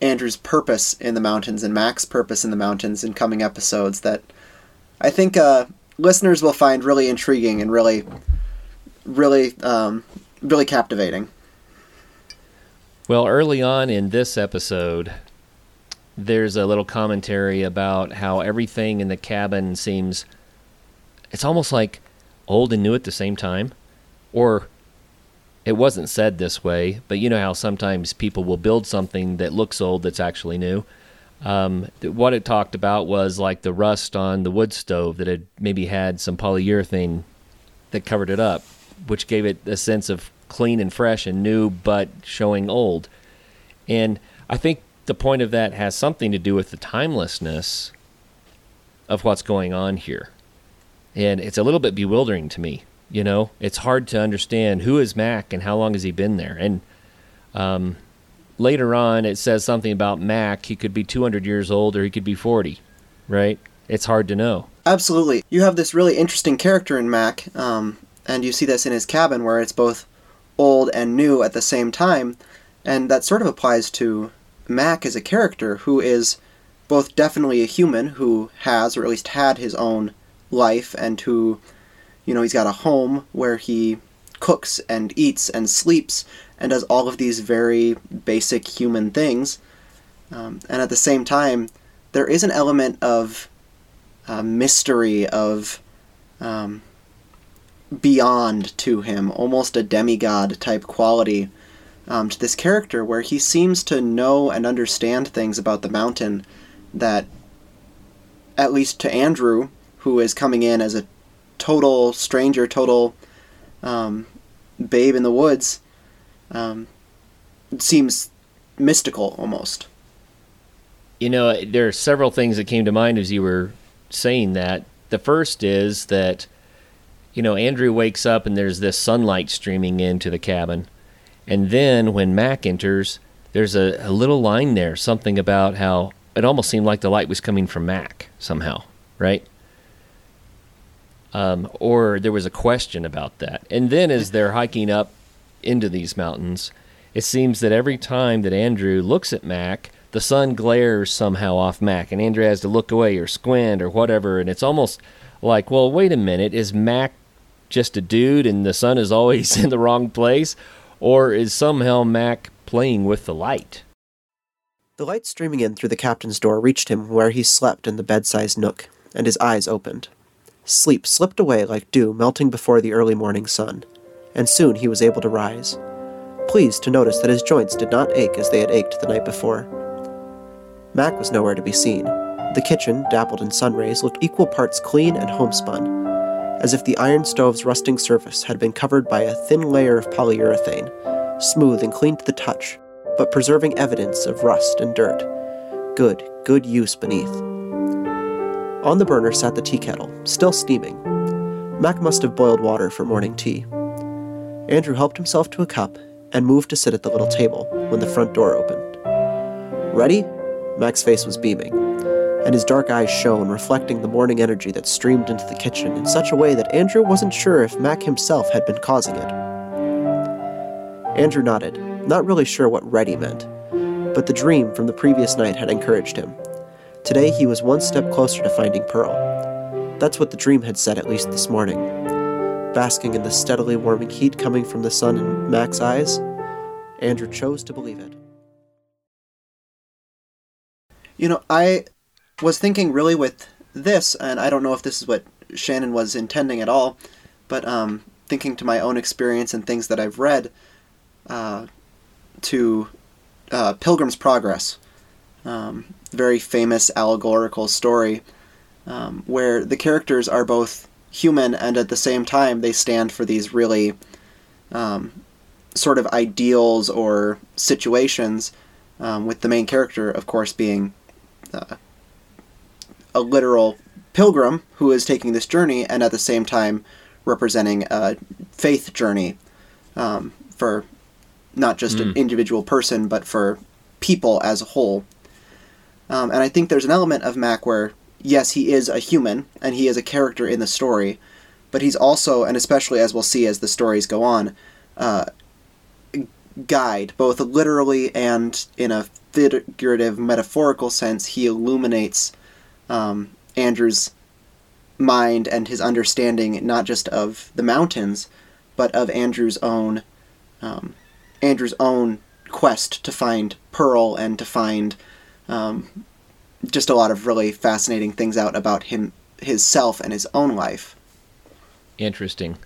Andrew's 0.00 0.36
purpose 0.36 0.92
in 1.00 1.14
the 1.14 1.20
mountains 1.20 1.64
and 1.64 1.74
Mac's 1.74 2.04
purpose 2.04 2.44
in 2.44 2.52
the 2.52 2.56
mountains 2.56 3.02
in 3.02 3.12
coming 3.12 3.42
episodes 3.42 4.02
that 4.02 4.22
I 5.00 5.10
think 5.10 5.36
uh, 5.36 5.66
listeners 5.98 6.40
will 6.40 6.52
find 6.52 6.84
really 6.84 7.08
intriguing 7.08 7.60
and 7.60 7.72
really, 7.72 8.04
really, 9.04 9.58
um, 9.62 10.04
really 10.42 10.64
captivating. 10.64 11.26
Well, 13.08 13.26
early 13.26 13.60
on 13.60 13.90
in 13.90 14.10
this 14.10 14.38
episode, 14.38 15.12
there's 16.16 16.56
a 16.56 16.66
little 16.66 16.84
commentary 16.84 17.62
about 17.62 18.14
how 18.14 18.40
everything 18.40 19.00
in 19.00 19.08
the 19.08 19.16
cabin 19.16 19.76
seems. 19.76 20.24
It's 21.30 21.44
almost 21.44 21.72
like 21.72 22.00
old 22.48 22.72
and 22.72 22.82
new 22.82 22.94
at 22.94 23.04
the 23.04 23.12
same 23.12 23.36
time. 23.36 23.72
Or 24.32 24.68
it 25.64 25.72
wasn't 25.72 26.08
said 26.08 26.38
this 26.38 26.62
way, 26.62 27.00
but 27.08 27.18
you 27.18 27.28
know 27.28 27.40
how 27.40 27.52
sometimes 27.52 28.12
people 28.12 28.44
will 28.44 28.56
build 28.56 28.86
something 28.86 29.38
that 29.38 29.52
looks 29.52 29.80
old 29.80 30.02
that's 30.02 30.20
actually 30.20 30.58
new. 30.58 30.84
Um, 31.44 31.88
what 32.02 32.32
it 32.32 32.44
talked 32.44 32.74
about 32.74 33.06
was 33.06 33.38
like 33.38 33.62
the 33.62 33.72
rust 33.72 34.16
on 34.16 34.42
the 34.42 34.50
wood 34.50 34.72
stove 34.72 35.18
that 35.18 35.26
had 35.26 35.46
maybe 35.60 35.86
had 35.86 36.20
some 36.20 36.36
polyurethane 36.36 37.24
that 37.90 38.06
covered 38.06 38.30
it 38.30 38.40
up, 38.40 38.62
which 39.06 39.26
gave 39.26 39.44
it 39.44 39.58
a 39.66 39.76
sense 39.76 40.08
of 40.08 40.30
clean 40.48 40.80
and 40.80 40.92
fresh 40.92 41.26
and 41.26 41.42
new, 41.42 41.68
but 41.68 42.08
showing 42.22 42.70
old. 42.70 43.08
And 43.88 44.20
I 44.48 44.56
think 44.56 44.80
the 45.06 45.14
point 45.14 45.42
of 45.42 45.50
that 45.52 45.72
has 45.72 45.94
something 45.94 46.32
to 46.32 46.38
do 46.38 46.54
with 46.54 46.70
the 46.70 46.76
timelessness 46.76 47.92
of 49.08 49.24
what's 49.24 49.42
going 49.42 49.72
on 49.72 49.96
here. 49.96 50.30
And 51.14 51.40
it's 51.40 51.58
a 51.58 51.62
little 51.62 51.80
bit 51.80 51.94
bewildering 51.94 52.48
to 52.50 52.60
me. 52.60 52.82
You 53.10 53.22
know, 53.22 53.50
it's 53.60 53.78
hard 53.78 54.08
to 54.08 54.20
understand 54.20 54.82
who 54.82 54.98
is 54.98 55.14
Mac 55.14 55.52
and 55.52 55.62
how 55.62 55.76
long 55.76 55.94
has 55.94 56.02
he 56.02 56.10
been 56.10 56.36
there. 56.36 56.56
And 56.58 56.80
um, 57.54 57.96
later 58.58 58.94
on, 58.94 59.24
it 59.24 59.38
says 59.38 59.64
something 59.64 59.92
about 59.92 60.20
Mac. 60.20 60.66
He 60.66 60.76
could 60.76 60.92
be 60.92 61.04
200 61.04 61.46
years 61.46 61.70
old 61.70 61.94
or 61.94 62.02
he 62.02 62.10
could 62.10 62.24
be 62.24 62.34
40, 62.34 62.80
right? 63.28 63.58
It's 63.88 64.06
hard 64.06 64.26
to 64.28 64.36
know. 64.36 64.66
Absolutely. 64.84 65.44
You 65.50 65.62
have 65.62 65.76
this 65.76 65.94
really 65.94 66.16
interesting 66.16 66.56
character 66.56 66.98
in 66.98 67.08
Mac, 67.08 67.46
um, 67.56 67.98
and 68.26 68.44
you 68.44 68.52
see 68.52 68.66
this 68.66 68.86
in 68.86 68.92
his 68.92 69.06
cabin 69.06 69.44
where 69.44 69.60
it's 69.60 69.72
both 69.72 70.06
old 70.58 70.90
and 70.92 71.16
new 71.16 71.42
at 71.42 71.52
the 71.52 71.62
same 71.62 71.92
time. 71.92 72.36
And 72.84 73.10
that 73.10 73.24
sort 73.24 73.42
of 73.42 73.48
applies 73.48 73.90
to 73.92 74.30
Mac 74.68 75.06
is 75.06 75.16
a 75.16 75.20
character 75.20 75.76
who 75.76 76.00
is 76.00 76.38
both 76.88 77.16
definitely 77.16 77.62
a 77.62 77.66
human 77.66 78.08
who 78.08 78.50
has, 78.60 78.96
or 78.96 79.04
at 79.04 79.10
least 79.10 79.28
had, 79.28 79.58
his 79.58 79.74
own 79.74 80.12
life 80.50 80.94
and 80.98 81.20
who 81.20 81.60
you 82.26 82.34
know, 82.34 82.42
he's 82.42 82.52
got 82.52 82.66
a 82.66 82.72
home 82.72 83.26
where 83.32 83.56
he 83.56 83.96
cooks 84.40 84.80
and 84.88 85.16
eats 85.16 85.48
and 85.48 85.70
sleeps 85.70 86.26
and 86.58 86.70
does 86.70 86.82
all 86.84 87.08
of 87.08 87.16
these 87.16 87.40
very 87.40 87.96
basic 88.24 88.68
human 88.68 89.10
things. 89.10 89.58
Um, 90.30 90.60
and 90.68 90.82
at 90.82 90.90
the 90.90 90.96
same 90.96 91.24
time, 91.24 91.68
there 92.12 92.26
is 92.26 92.42
an 92.42 92.50
element 92.50 92.98
of 93.00 93.48
uh, 94.26 94.42
mystery, 94.42 95.26
of 95.28 95.80
um, 96.40 96.82
beyond 98.00 98.76
to 98.78 99.02
him, 99.02 99.30
almost 99.30 99.76
a 99.76 99.82
demigod 99.82 100.60
type 100.60 100.82
quality 100.82 101.48
um, 102.08 102.28
to 102.28 102.38
this 102.38 102.54
character, 102.54 103.04
where 103.04 103.20
he 103.20 103.38
seems 103.38 103.82
to 103.84 104.00
know 104.00 104.50
and 104.50 104.64
understand 104.64 105.28
things 105.28 105.58
about 105.58 105.82
the 105.82 105.88
mountain 105.88 106.44
that, 106.94 107.26
at 108.56 108.72
least 108.72 109.00
to 109.00 109.12
Andrew, 109.12 109.68
who 109.98 110.20
is 110.20 110.34
coming 110.34 110.62
in 110.62 110.80
as 110.80 110.94
a 110.94 111.06
total 111.58 112.12
stranger, 112.12 112.66
total 112.66 113.14
um, 113.82 114.26
babe 114.88 115.14
in 115.14 115.22
the 115.22 115.32
woods, 115.32 115.80
um, 116.50 116.86
seems 117.78 118.30
mystical 118.78 119.34
almost. 119.38 119.88
You 121.18 121.30
know, 121.30 121.64
there 121.64 121.88
are 121.88 121.92
several 121.92 122.30
things 122.30 122.56
that 122.56 122.66
came 122.66 122.84
to 122.84 122.92
mind 122.92 123.18
as 123.18 123.32
you 123.32 123.42
were 123.42 123.72
saying 124.10 124.52
that. 124.52 124.84
The 125.08 125.18
first 125.18 125.64
is 125.64 126.06
that, 126.06 126.46
you 127.32 127.42
know, 127.42 127.56
Andrew 127.56 127.92
wakes 127.92 128.26
up 128.26 128.44
and 128.44 128.56
there's 128.56 128.80
this 128.80 128.98
sunlight 128.98 129.50
streaming 129.50 130.00
into 130.00 130.30
the 130.30 130.38
cabin. 130.38 130.88
And 131.46 131.70
then 131.70 132.12
when 132.12 132.34
Mac 132.34 132.66
enters, 132.66 133.18
there's 133.52 133.74
a, 133.74 133.96
a 134.00 134.10
little 134.10 134.40
line 134.40 134.74
there, 134.74 134.96
something 134.96 135.38
about 135.38 135.76
how 135.76 136.12
it 136.34 136.44
almost 136.44 136.68
seemed 136.68 136.86
like 136.86 137.00
the 137.00 137.10
light 137.10 137.28
was 137.28 137.40
coming 137.40 137.66
from 137.66 137.86
Mac 137.86 138.28
somehow, 138.38 138.82
right? 139.18 139.46
Um, 141.32 141.68
or 141.80 142.20
there 142.20 142.32
was 142.32 142.46
a 142.46 142.50
question 142.50 143.04
about 143.04 143.38
that. 143.38 143.66
And 143.70 143.90
then 143.90 144.10
as 144.10 144.30
they're 144.30 144.52
hiking 144.52 144.90
up 144.90 145.12
into 145.62 145.88
these 145.88 146.16
mountains, 146.16 146.72
it 147.14 147.24
seems 147.24 147.60
that 147.60 147.72
every 147.72 147.96
time 147.96 148.42
that 148.42 148.52
Andrew 148.52 149.00
looks 149.00 149.32
at 149.32 149.44
Mac, 149.44 149.90
the 150.12 150.20
sun 150.20 150.54
glares 150.54 151.12
somehow 151.12 151.56
off 151.56 151.82
Mac, 151.82 152.12
and 152.12 152.20
Andrew 152.20 152.44
has 152.44 152.60
to 152.60 152.68
look 152.68 152.90
away 152.90 153.16
or 153.18 153.26
squint 153.26 153.82
or 153.82 153.88
whatever. 153.88 154.40
And 154.40 154.48
it's 154.48 154.62
almost 154.62 155.00
like, 155.42 155.70
well, 155.70 155.90
wait 155.90 156.12
a 156.12 156.16
minute, 156.16 156.54
is 156.54 156.72
Mac 156.72 157.12
just 157.68 157.96
a 157.96 158.00
dude 158.00 158.46
and 158.46 158.64
the 158.64 158.74
sun 158.74 158.98
is 158.98 159.10
always 159.10 159.56
in 159.62 159.70
the 159.70 159.78
wrong 159.78 160.10
place? 160.10 160.56
Or 161.00 161.32
is 161.32 161.52
somehow 161.52 162.04
Mac 162.04 162.50
playing 162.64 163.04
with 163.04 163.26
the 163.26 163.34
light? 163.34 163.82
The 164.96 165.04
light 165.04 165.26
streaming 165.26 165.60
in 165.60 165.74
through 165.74 165.90
the 165.90 165.96
captain's 165.96 166.40
door 166.40 166.58
reached 166.58 166.88
him 166.88 167.08
where 167.08 167.30
he 167.30 167.42
slept 167.42 167.86
in 167.86 167.96
the 167.96 168.02
bedside 168.02 168.56
nook, 168.56 168.88
and 169.14 169.26
his 169.26 169.36
eyes 169.38 169.68
opened. 169.68 170.08
Sleep 170.64 171.06
slipped 171.06 171.38
away 171.38 171.64
like 171.64 171.90
dew 171.90 172.14
melting 172.14 172.48
before 172.48 172.80
the 172.80 172.94
early 172.94 173.14
morning 173.14 173.46
sun, 173.46 173.84
and 174.34 174.48
soon 174.48 174.76
he 174.76 174.88
was 174.88 175.02
able 175.02 175.20
to 175.20 175.28
rise, 175.28 175.78
pleased 176.48 176.82
to 176.84 176.90
notice 176.90 177.18
that 177.18 177.30
his 177.30 177.42
joints 177.42 177.76
did 177.76 177.90
not 177.90 178.10
ache 178.12 178.38
as 178.38 178.50
they 178.50 178.60
had 178.60 178.70
ached 178.70 178.98
the 179.00 179.06
night 179.06 179.24
before. 179.24 179.68
Mac 180.94 181.18
was 181.18 181.30
nowhere 181.30 181.54
to 181.54 181.62
be 181.62 181.72
seen. 181.72 182.04
The 182.04 182.64
kitchen, 182.66 183.04
dappled 183.10 183.42
in 183.42 183.50
sun 183.50 183.74
rays, 183.74 184.02
looked 184.02 184.24
equal 184.24 184.46
parts 184.46 184.80
clean 184.80 185.14
and 185.16 185.28
homespun, 185.28 186.05
as 186.66 186.74
if 186.74 186.84
the 186.84 186.98
iron 186.98 187.24
stove's 187.24 187.64
rusting 187.64 187.96
surface 187.96 188.42
had 188.42 188.58
been 188.58 188.72
covered 188.72 189.08
by 189.08 189.20
a 189.20 189.36
thin 189.46 189.60
layer 189.60 189.96
of 189.96 190.10
polyurethane, 190.10 190.90
smooth 191.40 191.80
and 191.80 191.92
clean 191.92 192.16
to 192.16 192.24
the 192.24 192.32
touch, 192.32 192.76
but 193.16 193.30
preserving 193.30 193.78
evidence 193.78 194.26
of 194.26 194.42
rust 194.42 194.80
and 194.80 194.92
dirt. 194.92 195.22
Good, 195.94 196.28
good 196.44 196.66
use 196.66 196.96
beneath. 196.96 197.32
On 198.84 198.98
the 198.98 199.04
burner 199.04 199.30
sat 199.30 199.54
the 199.54 199.62
tea 199.62 199.78
kettle, 199.78 200.10
still 200.24 200.50
steaming. 200.50 201.00
Mac 201.80 202.02
must 202.02 202.22
have 202.22 202.34
boiled 202.34 202.58
water 202.60 202.90
for 202.90 203.04
morning 203.04 203.36
tea. 203.36 203.64
Andrew 204.68 204.96
helped 204.96 205.18
himself 205.18 205.48
to 205.50 205.62
a 205.62 205.66
cup 205.66 205.96
and 206.32 206.44
moved 206.44 206.68
to 206.70 206.76
sit 206.76 206.94
at 206.94 207.04
the 207.04 207.10
little 207.10 207.28
table 207.28 207.68
when 207.90 208.00
the 208.00 208.08
front 208.08 208.34
door 208.34 208.56
opened. 208.56 208.98
Ready? 209.96 210.24
Mac's 210.78 211.04
face 211.04 211.26
was 211.26 211.36
beaming, 211.36 211.72
and 212.46 212.54
his 212.54 212.64
dark 212.64 212.88
eyes 212.88 213.10
shone, 213.10 213.48
reflecting 213.48 214.00
the 214.00 214.08
morning 214.08 214.40
energy 214.40 214.70
that 214.70 214.86
streamed 214.86 215.28
into 215.28 215.44
the 215.46 215.56
kitchen 215.56 215.92
in 215.96 216.06
such 216.06 216.32
a 216.32 216.36
way 216.36 216.54
that 216.54 216.74
Andrew 216.74 217.02
wasn't 217.02 217.34
sure 217.34 217.62
if 217.62 217.78
Mac 217.78 218.02
himself 218.02 218.50
had 218.52 218.64
been 218.64 218.78
causing 218.78 219.16
it. 219.16 219.32
Andrew 221.18 221.42
nodded, 221.42 221.78
not 222.08 222.24
really 222.24 222.46
sure 222.46 222.70
what 222.70 222.90
ready 222.90 223.16
meant, 223.16 223.46
but 224.14 224.26
the 224.26 224.32
dream 224.32 224.72
from 224.74 224.86
the 224.86 224.94
previous 224.94 225.36
night 225.36 225.56
had 225.56 225.70
encouraged 225.70 226.16
him, 226.16 226.34
Today 227.06 227.30
he 227.30 227.46
was 227.46 227.62
one 227.62 227.80
step 227.80 228.10
closer 228.10 228.42
to 228.42 228.50
finding 228.50 228.82
Pearl. 228.88 229.12
That's 230.00 230.18
what 230.18 230.32
the 230.32 230.36
dream 230.36 230.60
had 230.62 230.76
said 230.76 230.98
at 230.98 231.08
least 231.08 231.30
this 231.30 231.48
morning. 231.48 231.76
Basking 232.74 233.14
in 233.14 233.22
the 233.22 233.30
steadily 233.30 233.76
warming 233.76 234.10
heat 234.10 234.38
coming 234.38 234.64
from 234.64 234.82
the 234.82 234.90
sun 234.90 235.16
in 235.16 235.48
Mac's 235.48 235.80
eyes, 235.80 236.18
Andrew 236.98 237.30
chose 237.30 237.62
to 237.62 237.72
believe 237.72 238.00
it. 238.00 238.12
You 241.16 241.28
know, 241.28 241.42
I 241.48 241.84
was 242.42 242.58
thinking 242.58 242.92
really 242.92 243.14
with 243.14 243.48
this, 243.72 244.14
and 244.14 244.38
I 244.38 244.50
don't 244.50 244.62
know 244.62 244.74
if 244.74 244.82
this 244.82 245.00
is 245.00 245.08
what 245.08 245.24
Shannon 245.54 245.92
was 245.92 246.14
intending 246.14 246.60
at 246.60 246.68
all, 246.68 246.98
but 247.48 247.66
um, 247.66 248.04
thinking 248.26 248.56
to 248.56 248.64
my 248.64 248.78
own 248.78 248.96
experience 248.96 249.54
and 249.54 249.66
things 249.66 249.88
that 249.88 250.00
I've 250.00 250.18
read, 250.18 250.50
uh, 251.28 251.66
to 252.42 252.88
uh, 253.50 253.74
Pilgrim's 253.74 254.16
Progress. 254.16 254.78
Um, 255.44 255.94
very 256.10 256.38
famous 256.38 256.90
allegorical 256.96 257.68
story 257.68 258.22
um, 258.86 259.22
where 259.26 259.64
the 259.64 259.76
characters 259.76 260.28
are 260.28 260.44
both 260.44 260.88
human 261.10 261.54
and 261.54 261.76
at 261.76 261.88
the 261.88 261.96
same 261.96 262.24
time 262.24 262.60
they 262.60 262.72
stand 262.72 263.12
for 263.12 263.24
these 263.24 263.54
really 263.54 263.94
um, 264.72 265.12
sort 265.74 265.98
of 265.98 266.06
ideals 266.08 266.90
or 266.90 267.38
situations, 267.54 268.52
um, 268.98 269.26
with 269.26 269.40
the 269.40 269.48
main 269.48 269.66
character, 269.66 270.10
of 270.10 270.26
course, 270.26 270.52
being 270.52 270.92
uh, 271.54 271.76
a 273.16 273.20
literal 273.20 273.78
pilgrim 274.12 274.62
who 274.74 274.92
is 274.92 275.04
taking 275.04 275.32
this 275.32 275.46
journey 275.46 275.86
and 275.86 276.02
at 276.02 276.10
the 276.10 276.18
same 276.18 276.44
time 276.44 276.84
representing 277.24 277.84
a 277.90 278.16
faith 278.52 278.92
journey 278.92 279.36
um, 279.96 280.32
for 280.54 280.84
not 281.54 281.78
just 281.78 281.96
mm. 281.96 282.02
an 282.02 282.16
individual 282.16 282.62
person 282.62 283.08
but 283.08 283.24
for 283.24 283.58
people 284.00 284.40
as 284.44 284.60
a 284.60 284.66
whole. 284.66 285.04
Um, 286.10 286.30
and 286.30 286.42
I 286.42 286.48
think 286.48 286.68
there's 286.68 286.84
an 286.84 286.90
element 286.90 287.24
of 287.24 287.36
Mac 287.36 287.66
where, 287.66 287.92
yes, 288.22 288.52
he 288.52 288.72
is 288.72 288.88
a 288.88 288.98
human 288.98 289.46
and 289.62 289.74
he 289.74 289.88
is 289.88 289.96
a 289.96 290.02
character 290.02 290.46
in 290.46 290.60
the 290.60 290.66
story, 290.66 291.18
but 291.70 291.82
he's 291.82 291.96
also, 291.96 292.44
and 292.44 292.56
especially 292.56 293.00
as 293.00 293.14
we'll 293.14 293.22
see 293.22 293.46
as 293.46 293.60
the 293.60 293.68
stories 293.68 294.06
go 294.06 294.22
on, 294.22 294.54
uh, 294.96 295.24
guide, 296.66 297.12
both 297.16 297.40
literally 297.40 298.14
and 298.14 298.66
in 298.76 298.92
a 298.92 299.04
figurative, 299.32 300.18
metaphorical 300.18 300.90
sense. 300.90 301.26
He 301.26 301.46
illuminates 301.46 302.32
um, 302.88 303.30
Andrew's 303.56 304.12
mind 304.98 305.48
and 305.48 305.68
his 305.68 305.80
understanding, 305.80 306.64
not 306.66 306.84
just 306.84 307.08
of 307.08 307.50
the 307.54 307.62
mountains, 307.62 308.28
but 308.76 308.94
of 308.94 309.10
Andrew's 309.10 309.58
own, 309.58 310.02
um, 310.62 310.94
Andrew's 311.42 311.74
own 311.78 312.18
quest 312.48 313.04
to 313.04 313.12
find 313.12 313.56
Pearl 313.72 314.14
and 314.16 314.38
to 314.38 314.44
find 314.44 314.96
um, 315.48 316.04
just 316.70 316.90
a 316.90 316.94
lot 316.94 317.10
of 317.10 317.26
really 317.26 317.52
fascinating 317.52 318.12
things 318.12 318.36
out 318.36 318.56
about 318.56 318.84
him, 318.84 319.12
his 319.40 319.64
self, 319.64 320.00
and 320.00 320.12
his 320.12 320.26
own 320.32 320.54
life. 320.56 320.96
Interesting. 321.98 322.56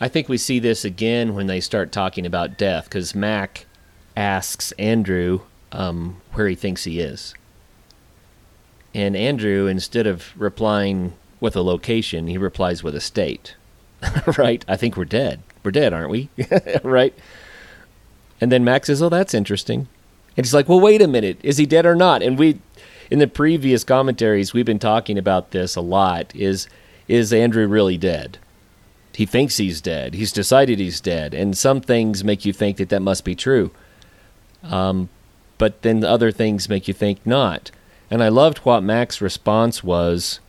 I 0.00 0.08
think 0.08 0.28
we 0.28 0.38
see 0.38 0.58
this 0.58 0.84
again 0.84 1.34
when 1.34 1.46
they 1.46 1.60
start 1.60 1.92
talking 1.92 2.26
about 2.26 2.58
death, 2.58 2.84
because 2.84 3.14
Mac 3.14 3.66
asks 4.16 4.72
Andrew 4.72 5.40
um, 5.72 6.20
where 6.32 6.48
he 6.48 6.54
thinks 6.54 6.84
he 6.84 7.00
is. 7.00 7.34
And 8.94 9.16
Andrew, 9.16 9.66
instead 9.66 10.06
of 10.06 10.32
replying 10.40 11.14
with 11.40 11.56
a 11.56 11.62
location, 11.62 12.28
he 12.28 12.38
replies 12.38 12.82
with 12.82 12.94
a 12.94 13.00
state. 13.00 13.56
right? 14.38 14.64
I 14.68 14.76
think 14.76 14.96
we're 14.96 15.04
dead. 15.04 15.42
We're 15.62 15.72
dead, 15.72 15.92
aren't 15.92 16.10
we? 16.10 16.30
right? 16.84 17.14
And 18.40 18.52
then 18.52 18.64
Mac 18.64 18.86
says, 18.86 19.02
Oh, 19.02 19.08
that's 19.08 19.34
interesting. 19.34 19.88
And 20.36 20.46
he's 20.46 20.54
like, 20.54 20.68
Well, 20.68 20.80
wait 20.80 21.02
a 21.02 21.08
minute. 21.08 21.38
Is 21.42 21.56
he 21.56 21.66
dead 21.66 21.86
or 21.86 21.96
not? 21.96 22.22
And 22.22 22.38
we, 22.38 22.60
in 23.10 23.18
the 23.18 23.26
previous 23.26 23.84
commentaries, 23.84 24.52
we've 24.52 24.64
been 24.66 24.78
talking 24.78 25.18
about 25.18 25.50
this 25.50 25.76
a 25.76 25.80
lot. 25.80 26.34
Is 26.34 26.68
is 27.08 27.32
Andrew 27.32 27.66
really 27.66 27.98
dead? 27.98 28.38
He 29.14 29.26
thinks 29.26 29.58
he's 29.58 29.80
dead. 29.80 30.14
He's 30.14 30.32
decided 30.32 30.78
he's 30.78 31.00
dead. 31.00 31.34
And 31.34 31.56
some 31.56 31.80
things 31.80 32.24
make 32.24 32.44
you 32.44 32.52
think 32.52 32.78
that 32.78 32.88
that 32.88 33.02
must 33.02 33.24
be 33.24 33.34
true. 33.34 33.70
Um, 34.62 35.08
but 35.58 35.82
then 35.82 36.02
other 36.02 36.32
things 36.32 36.68
make 36.68 36.88
you 36.88 36.94
think 36.94 37.24
not. 37.24 37.70
And 38.10 38.22
I 38.22 38.28
loved 38.28 38.58
what 38.58 38.82
Mac's 38.82 39.20
response 39.20 39.82
was 39.82 40.40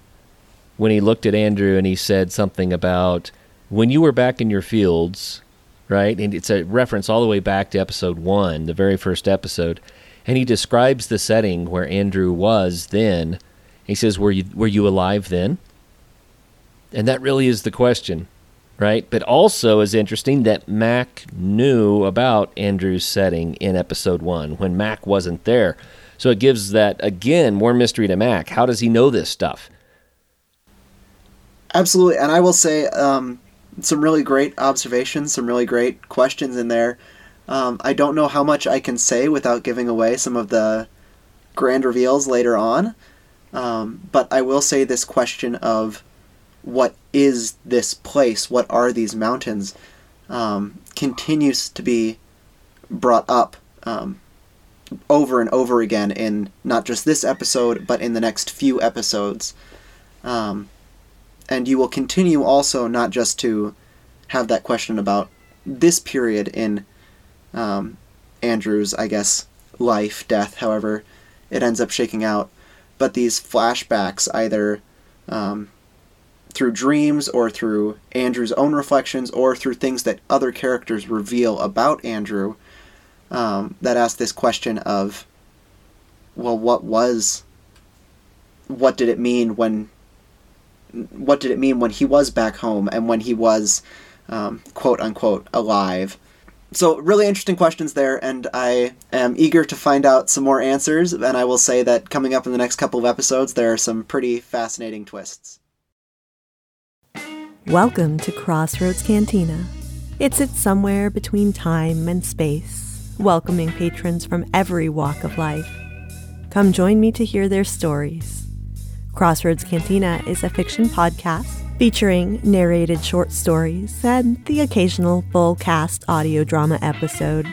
when 0.77 0.91
he 0.91 0.99
looked 0.99 1.25
at 1.25 1.35
Andrew 1.35 1.77
and 1.77 1.87
he 1.87 1.95
said 1.95 2.31
something 2.31 2.73
about 2.73 3.31
when 3.69 3.89
you 3.89 4.01
were 4.01 4.11
back 4.11 4.41
in 4.41 4.49
your 4.49 4.61
fields, 4.61 5.41
right? 5.87 6.19
And 6.19 6.33
it's 6.33 6.49
a 6.49 6.63
reference 6.63 7.09
all 7.09 7.21
the 7.21 7.27
way 7.27 7.39
back 7.39 7.71
to 7.71 7.79
episode 7.79 8.19
one, 8.19 8.65
the 8.65 8.73
very 8.73 8.97
first 8.97 9.27
episode. 9.27 9.79
And 10.27 10.37
he 10.37 10.45
describes 10.45 11.07
the 11.07 11.19
setting 11.19 11.69
where 11.69 11.87
Andrew 11.87 12.31
was 12.31 12.87
then. 12.87 13.39
He 13.83 13.95
says, 13.95 14.17
"Were 14.17 14.31
you 14.31 14.45
were 14.53 14.67
you 14.67 14.87
alive 14.87 15.29
then?" 15.29 15.59
And 16.91 17.07
that 17.07 17.21
really 17.21 17.47
is 17.47 17.61
the 17.61 17.71
question, 17.71 18.27
right? 18.77 19.07
But 19.09 19.23
also 19.23 19.79
is 19.79 19.93
interesting 19.93 20.43
that 20.43 20.67
Mac 20.67 21.25
knew 21.33 22.03
about 22.03 22.51
Andrew's 22.57 23.05
setting 23.05 23.55
in 23.55 23.75
episode 23.75 24.21
one 24.21 24.57
when 24.57 24.75
Mac 24.75 25.07
wasn't 25.07 25.43
there. 25.45 25.77
So 26.17 26.29
it 26.29 26.39
gives 26.39 26.71
that 26.71 26.99
again 26.99 27.55
more 27.55 27.73
mystery 27.73 28.07
to 28.07 28.15
Mac. 28.15 28.49
How 28.49 28.65
does 28.65 28.79
he 28.79 28.89
know 28.89 29.09
this 29.09 29.29
stuff? 29.29 29.69
Absolutely, 31.73 32.17
and 32.17 32.31
I 32.31 32.39
will 32.39 32.53
say 32.53 32.87
um, 32.87 33.39
some 33.81 34.01
really 34.01 34.23
great 34.23 34.57
observations, 34.57 35.33
some 35.33 35.45
really 35.45 35.65
great 35.65 36.07
questions 36.07 36.55
in 36.55 36.69
there. 36.69 36.97
Um, 37.49 37.79
I 37.83 37.91
don't 37.93 38.15
know 38.15 38.29
how 38.29 38.43
much 38.43 38.65
I 38.65 38.79
can 38.79 38.97
say 38.97 39.27
without 39.27 39.63
giving 39.63 39.89
away 39.89 40.15
some 40.15 40.37
of 40.37 40.47
the 40.47 40.87
grand 41.53 41.83
reveals 41.83 42.27
later 42.27 42.55
on, 42.55 42.95
um, 43.51 44.07
but 44.11 44.31
I 44.31 44.41
will 44.41 44.61
say 44.61 44.83
this 44.83 45.03
question 45.03 45.55
of 45.55 46.01
what 46.65 46.95
is 47.13 47.55
this 47.63 47.93
place? 47.93 48.49
What 48.49 48.65
are 48.69 48.91
these 48.91 49.15
mountains? 49.15 49.75
Um, 50.27 50.79
continues 50.95 51.69
to 51.69 51.83
be 51.83 52.17
brought 52.89 53.25
up 53.29 53.55
um, 53.83 54.19
over 55.09 55.39
and 55.39 55.49
over 55.51 55.81
again 55.81 56.11
in 56.11 56.49
not 56.63 56.85
just 56.85 57.05
this 57.05 57.23
episode, 57.23 57.85
but 57.85 58.01
in 58.01 58.13
the 58.13 58.19
next 58.19 58.49
few 58.49 58.81
episodes. 58.81 59.53
Um, 60.23 60.69
and 61.47 61.67
you 61.67 61.77
will 61.77 61.87
continue 61.87 62.43
also 62.43 62.87
not 62.87 63.11
just 63.11 63.37
to 63.39 63.75
have 64.29 64.47
that 64.47 64.63
question 64.63 64.97
about 64.97 65.29
this 65.65 65.99
period 65.99 66.47
in 66.47 66.83
um, 67.53 67.97
Andrew's, 68.41 68.95
I 68.95 69.07
guess, 69.07 69.45
life, 69.77 70.27
death, 70.27 70.57
however 70.57 71.03
it 71.51 71.61
ends 71.61 71.79
up 71.79 71.91
shaking 71.91 72.23
out, 72.23 72.49
but 72.97 73.13
these 73.13 73.39
flashbacks, 73.39 74.27
either 74.33 74.81
um, 75.29 75.69
through 76.55 76.71
dreams 76.71 77.27
or 77.29 77.49
through 77.49 77.99
Andrew's 78.13 78.53
own 78.53 78.73
reflections 78.73 79.29
or 79.31 79.55
through 79.55 79.73
things 79.73 80.03
that 80.03 80.21
other 80.29 80.53
characters 80.53 81.09
reveal 81.09 81.59
about 81.59 82.03
Andrew, 82.03 82.55
um, 83.29 83.75
that 83.81 83.97
ask 83.97 84.17
this 84.17 84.31
question 84.31 84.77
of, 84.79 85.27
well, 86.35 86.57
what 86.57 86.83
was, 86.83 87.43
what 88.67 88.97
did 88.97 89.09
it 89.09 89.19
mean 89.19 89.55
when 89.55 89.89
what 91.11 91.41
did 91.41 91.51
it 91.51 91.59
mean 91.59 91.81
when 91.81 91.91
he 91.91 92.05
was 92.05 92.29
back 92.29 92.55
home 92.55 92.87
and 92.89 93.09
when 93.09 93.19
he 93.19 93.33
was 93.33 93.81
um, 94.29 94.61
quote 94.73 95.01
unquote 95.01 95.45
alive? 95.53 96.17
So 96.71 96.97
really 96.99 97.27
interesting 97.27 97.55
questions 97.55 97.93
there 97.93 98.21
and 98.23 98.47
i 98.53 98.93
am 99.13 99.35
eager 99.37 99.63
to 99.63 99.75
find 99.75 100.05
out 100.05 100.29
some 100.29 100.43
more 100.43 100.59
answers 100.59 101.13
and 101.13 101.37
i 101.37 101.45
will 101.45 101.57
say 101.57 101.83
that 101.83 102.09
coming 102.09 102.33
up 102.33 102.45
in 102.45 102.51
the 102.51 102.57
next 102.57 102.75
couple 102.77 102.99
of 102.99 103.05
episodes 103.05 103.53
there 103.53 103.71
are 103.71 103.77
some 103.77 104.03
pretty 104.03 104.39
fascinating 104.39 105.05
twists 105.05 105.59
welcome 107.67 108.17
to 108.19 108.31
crossroads 108.31 109.01
cantina. 109.01 109.65
It 110.19 110.35
sits 110.35 110.59
somewhere 110.59 111.09
between 111.09 111.51
time 111.51 112.07
and 112.07 112.23
space 112.23 113.11
welcoming 113.17 113.71
patrons 113.71 114.23
from 114.25 114.45
every 114.53 114.87
walk 114.87 115.23
of 115.23 115.35
life. 115.37 115.67
Come 116.51 116.71
join 116.71 116.99
me 116.99 117.11
to 117.13 117.25
hear 117.25 117.49
their 117.49 117.63
stories. 117.63 118.45
Crossroads 119.13 119.63
Cantina 119.63 120.21
is 120.27 120.43
a 120.43 120.49
fiction 120.49 120.85
podcast 120.85 121.63
featuring 121.79 122.39
narrated 122.43 123.03
short 123.03 123.31
stories 123.31 124.05
and 124.05 124.45
the 124.45 124.59
occasional 124.59 125.23
full 125.31 125.55
cast 125.55 126.03
audio 126.07 126.43
drama 126.43 126.77
episode. 126.81 127.47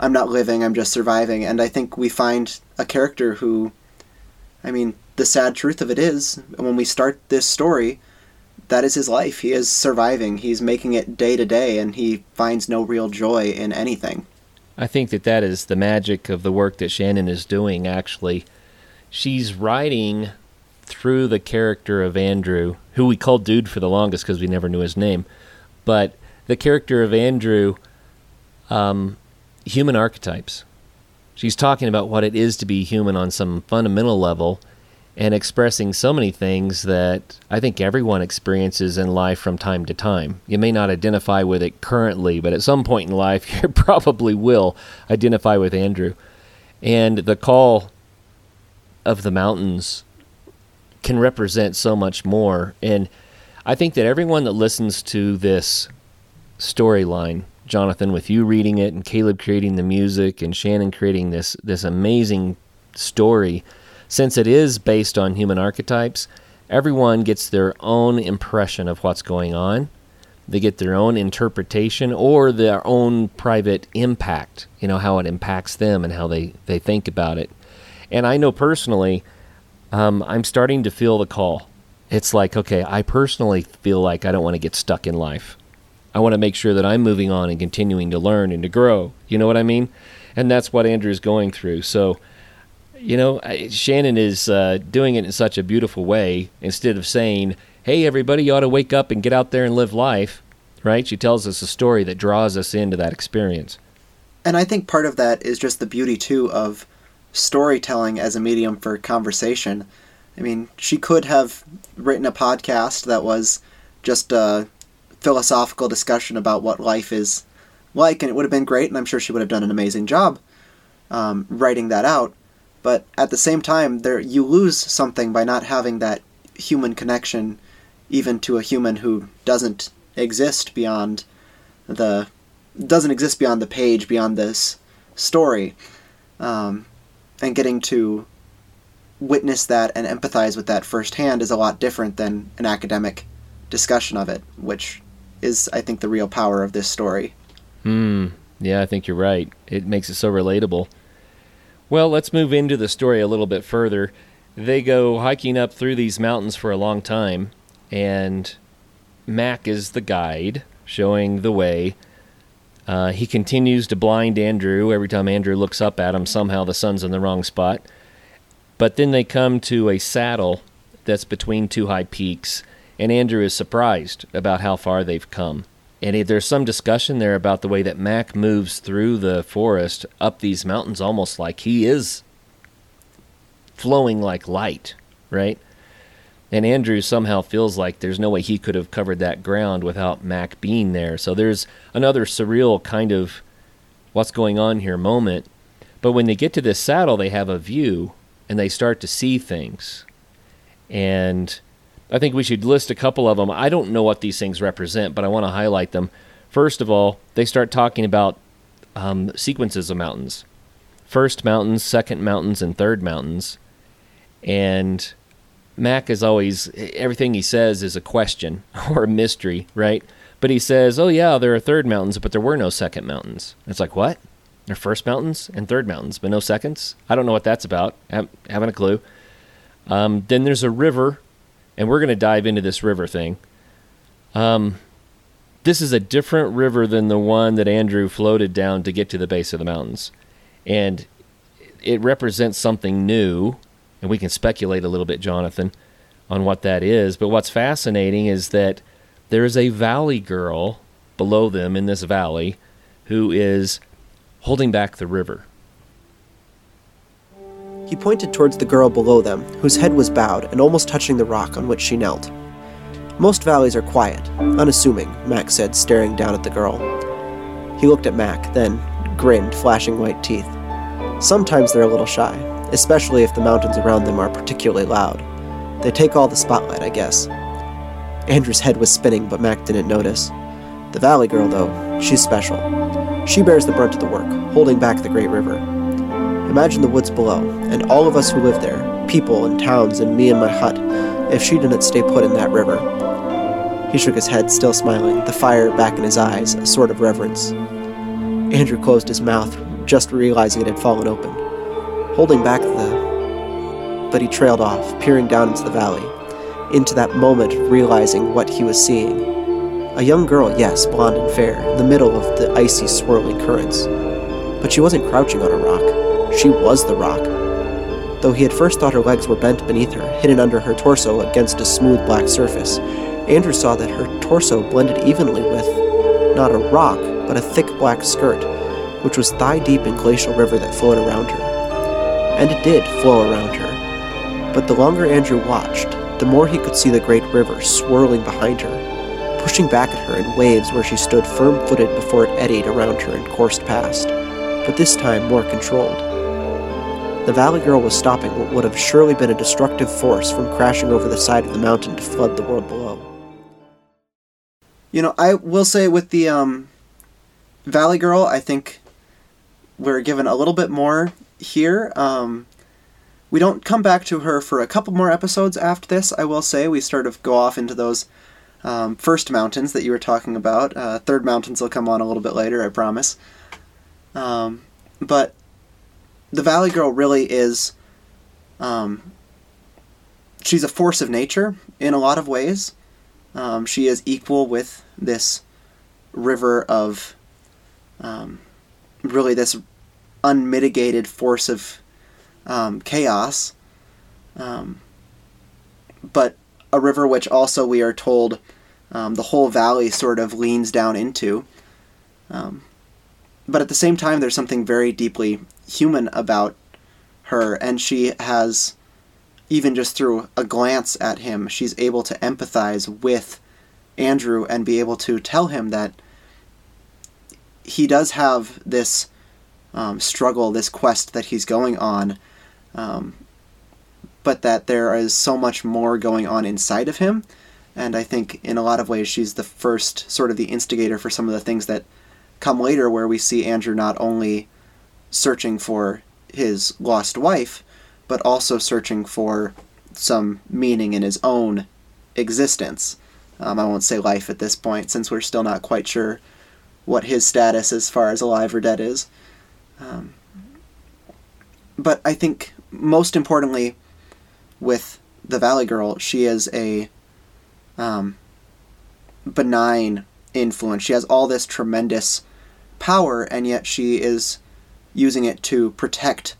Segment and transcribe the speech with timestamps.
[0.00, 1.44] I'm not living, I'm just surviving.
[1.44, 3.72] And I think we find a character who,
[4.64, 8.00] I mean, the sad truth of it is, when we start this story,
[8.68, 9.40] that is his life.
[9.40, 10.38] He is surviving.
[10.38, 14.26] He's making it day to day, and he finds no real joy in anything.
[14.76, 18.44] I think that that is the magic of the work that Shannon is doing, actually.
[19.10, 20.28] She's writing
[20.82, 24.68] through the character of Andrew, who we called Dude for the longest because we never
[24.68, 25.24] knew his name.
[25.84, 26.14] But
[26.48, 27.76] the character of Andrew,
[28.68, 29.16] um,
[29.64, 30.64] human archetypes.
[31.36, 34.58] She's talking about what it is to be human on some fundamental level
[35.16, 39.94] and expressing so many things that I think everyone experiences in life from time to
[39.94, 40.40] time.
[40.46, 44.34] You may not identify with it currently, but at some point in life, you probably
[44.34, 44.76] will
[45.10, 46.14] identify with Andrew.
[46.82, 47.90] And the call
[49.04, 50.04] of the mountains
[51.02, 52.74] can represent so much more.
[52.82, 53.08] And
[53.66, 55.88] I think that everyone that listens to this
[56.58, 61.56] storyline, Jonathan, with you reading it and Caleb creating the music and Shannon creating this
[61.62, 62.56] this amazing
[62.94, 63.64] story,
[64.08, 66.28] since it is based on human archetypes,
[66.70, 69.90] everyone gets their own impression of what's going on.
[70.48, 75.76] They get their own interpretation or their own private impact, you know, how it impacts
[75.76, 77.50] them and how they, they think about it.
[78.10, 79.22] And I know personally,
[79.92, 81.68] um, I'm starting to feel the call.
[82.10, 85.57] It's like, okay, I personally feel like I don't want to get stuck in life.
[86.14, 88.68] I want to make sure that I'm moving on and continuing to learn and to
[88.68, 89.12] grow.
[89.28, 89.88] You know what I mean?
[90.34, 91.82] And that's what Andrew is going through.
[91.82, 92.18] So,
[92.98, 93.40] you know,
[93.70, 96.50] Shannon is uh, doing it in such a beautiful way.
[96.60, 99.74] Instead of saying, hey, everybody, you ought to wake up and get out there and
[99.74, 100.42] live life,
[100.82, 101.06] right?
[101.06, 103.78] She tells us a story that draws us into that experience.
[104.44, 106.86] And I think part of that is just the beauty, too, of
[107.32, 109.86] storytelling as a medium for conversation.
[110.36, 111.64] I mean, she could have
[111.96, 113.60] written a podcast that was
[114.02, 114.68] just a
[115.20, 117.44] philosophical discussion about what life is
[117.94, 119.70] like, and it would have been great, and I'm sure she would have done an
[119.70, 120.38] amazing job
[121.10, 122.34] um, writing that out.
[122.82, 126.22] But at the same time, there you lose something by not having that
[126.54, 127.58] human connection,
[128.08, 131.24] even to a human who doesn't exist beyond
[131.86, 132.28] the
[132.86, 134.78] doesn't exist beyond the page, beyond this
[135.16, 135.74] story.
[136.38, 136.86] Um,
[137.42, 138.26] and getting to
[139.20, 143.26] witness that and empathize with that firsthand is a lot different than an academic
[143.70, 145.02] discussion of it, which
[145.42, 147.34] is, I think, the real power of this story.
[147.82, 148.28] Hmm.
[148.60, 149.52] Yeah, I think you're right.
[149.66, 150.88] It makes it so relatable.
[151.88, 154.12] Well, let's move into the story a little bit further.
[154.56, 157.50] They go hiking up through these mountains for a long time,
[157.90, 158.54] and
[159.26, 161.94] Mac is the guide, showing the way.
[162.86, 164.92] Uh, he continues to blind Andrew.
[164.92, 167.82] Every time Andrew looks up at him, somehow the sun's in the wrong spot.
[168.78, 170.62] But then they come to a saddle
[171.04, 172.62] that's between two high peaks,
[172.98, 175.64] and Andrew is surprised about how far they've come.
[176.00, 180.38] And there's some discussion there about the way that Mac moves through the forest up
[180.38, 182.22] these mountains almost like he is
[183.74, 184.94] flowing like light,
[185.30, 185.58] right?
[186.50, 190.24] And Andrew somehow feels like there's no way he could have covered that ground without
[190.24, 191.18] Mac being there.
[191.18, 193.42] So there's another surreal kind of
[194.12, 195.46] what's going on here moment.
[196.00, 198.12] But when they get to this saddle, they have a view
[198.48, 200.06] and they start to see things.
[200.88, 201.60] And
[202.10, 203.50] I think we should list a couple of them.
[203.50, 206.10] I don't know what these things represent, but I want to highlight them.
[206.48, 208.38] First of all, they start talking about
[208.96, 210.44] um, sequences of mountains
[211.08, 213.56] first mountains, second mountains, and third mountains.
[214.44, 215.14] And
[215.76, 220.04] Mac is always everything he says is a question or a mystery, right?
[220.40, 223.56] But he says, "Oh yeah, there are third mountains, but there were no second mountains."
[223.66, 224.18] It's like what?
[224.66, 226.94] There are first mountains and third mountains, but no seconds.
[227.08, 227.94] I don't know what that's about.
[228.12, 229.00] I haven't a clue.
[229.86, 231.20] Um, then there's a river,
[231.78, 233.38] and we're going to dive into this river thing.
[234.34, 234.74] Um,
[235.64, 239.18] this is a different river than the one that Andrew floated down to get to
[239.18, 240.12] the base of the mountains,
[240.66, 241.06] and
[241.82, 243.56] it represents something new
[244.00, 245.72] and we can speculate a little bit, Jonathan,
[246.30, 247.16] on what that is.
[247.16, 248.80] But what's fascinating is that
[249.28, 250.80] there is a valley girl
[251.16, 252.56] below them in this valley
[253.06, 253.80] who is
[254.40, 255.44] holding back the river.
[257.88, 261.24] He pointed towards the girl below them, whose head was bowed and almost touching the
[261.24, 262.30] rock on which she knelt.
[263.18, 266.76] Most valleys are quiet, unassuming, Mac said, staring down at the girl.
[267.78, 268.78] He looked at Mac, then
[269.16, 270.46] grinned, flashing white teeth.
[271.18, 272.34] Sometimes they're a little shy,
[272.72, 275.24] especially if the mountains around them are particularly loud.
[275.82, 277.26] They take all the spotlight, I guess.
[278.28, 280.28] Andrew's head was spinning, but Mac didn't notice.
[280.92, 282.58] The Valley Girl, though, she's special.
[283.24, 285.77] She bears the brunt of the work, holding back the great river.
[286.48, 290.16] Imagine the woods below, and all of us who live there, people and towns and
[290.16, 290.78] me in my hut,
[291.32, 292.78] if she didn't stay put in that river.
[293.92, 297.00] He shook his head, still smiling, the fire back in his eyes, a sort of
[297.00, 297.52] reverence.
[298.52, 301.30] Andrew closed his mouth, just realizing it had fallen open.
[302.14, 304.08] Holding back the.
[304.10, 306.02] But he trailed off, peering down into the valley,
[306.74, 309.20] into that moment of realizing what he was seeing.
[309.98, 313.86] A young girl, yes, blonde and fair, in the middle of the icy, swirling currents.
[314.62, 316.07] But she wasn't crouching on a rock.
[316.36, 317.24] She was the rock.
[318.20, 321.28] Though he had first thought her legs were bent beneath her, hidden under her torso
[321.28, 322.78] against a smooth black surface,
[323.28, 325.66] Andrew saw that her torso blended evenly with
[326.36, 328.42] not a rock, but a thick black skirt,
[329.04, 331.42] which was thigh deep in glacial river that flowed around her.
[332.38, 334.52] And it did flow around her.
[334.52, 338.60] But the longer Andrew watched, the more he could see the great river swirling behind
[338.60, 342.66] her, pushing back at her in waves where she stood firm footed before it eddied
[342.66, 346.17] around her and coursed past, but this time more controlled.
[347.28, 350.88] The Valley Girl was stopping what would have surely been a destructive force from crashing
[350.88, 352.98] over the side of the mountain to flood the world below.
[354.92, 356.68] You know, I will say with the um,
[357.66, 358.80] Valley Girl, I think
[359.78, 361.92] we're given a little bit more here.
[361.96, 362.46] Um,
[363.30, 366.40] we don't come back to her for a couple more episodes after this, I will
[366.40, 366.66] say.
[366.66, 368.06] We sort of go off into those
[368.64, 370.74] um, first mountains that you were talking about.
[370.74, 373.18] Uh, third mountains will come on a little bit later, I promise.
[374.14, 374.62] Um,
[374.98, 375.34] but
[376.32, 377.72] the Valley Girl really is.
[378.60, 379.12] Um,
[380.44, 382.72] she's a force of nature in a lot of ways.
[383.34, 385.42] Um, she is equal with this
[386.12, 387.14] river of
[388.00, 388.40] um,
[389.02, 389.56] really this
[390.24, 391.78] unmitigated force of
[392.46, 393.54] um, chaos.
[394.36, 394.80] Um,
[396.02, 396.36] but
[396.72, 398.38] a river which also we are told
[398.92, 401.44] um, the whole valley sort of leans down into.
[403.48, 406.56] But at the same time, there's something very deeply human about
[407.24, 408.74] her, and she has,
[409.48, 413.40] even just through a glance at him, she's able to empathize with
[413.96, 415.92] Andrew and be able to tell him that
[417.64, 419.08] he does have this
[419.74, 422.18] um, struggle, this quest that he's going on,
[422.74, 423.14] um,
[424.22, 427.24] but that there is so much more going on inside of him.
[427.76, 430.98] And I think in a lot of ways, she's the first sort of the instigator
[430.98, 431.84] for some of the things that
[432.40, 434.48] come later, where we see Andrew not only
[435.10, 437.62] searching for his lost wife,
[438.06, 439.54] but also searching for
[439.92, 441.66] some meaning in his own
[442.16, 442.96] existence.
[443.40, 446.20] Um, I won't say life at this point, since we're still not quite sure
[446.84, 449.08] what his status as far as alive or dead is.
[449.78, 450.14] Um,
[451.78, 453.76] but I think most importantly,
[454.60, 456.88] with the Valley Girl, she is a
[457.76, 458.16] um,
[459.26, 460.82] benign influence.
[460.82, 462.22] She has all this tremendous
[462.78, 464.38] power, and yet she is
[464.98, 466.36] using it to protect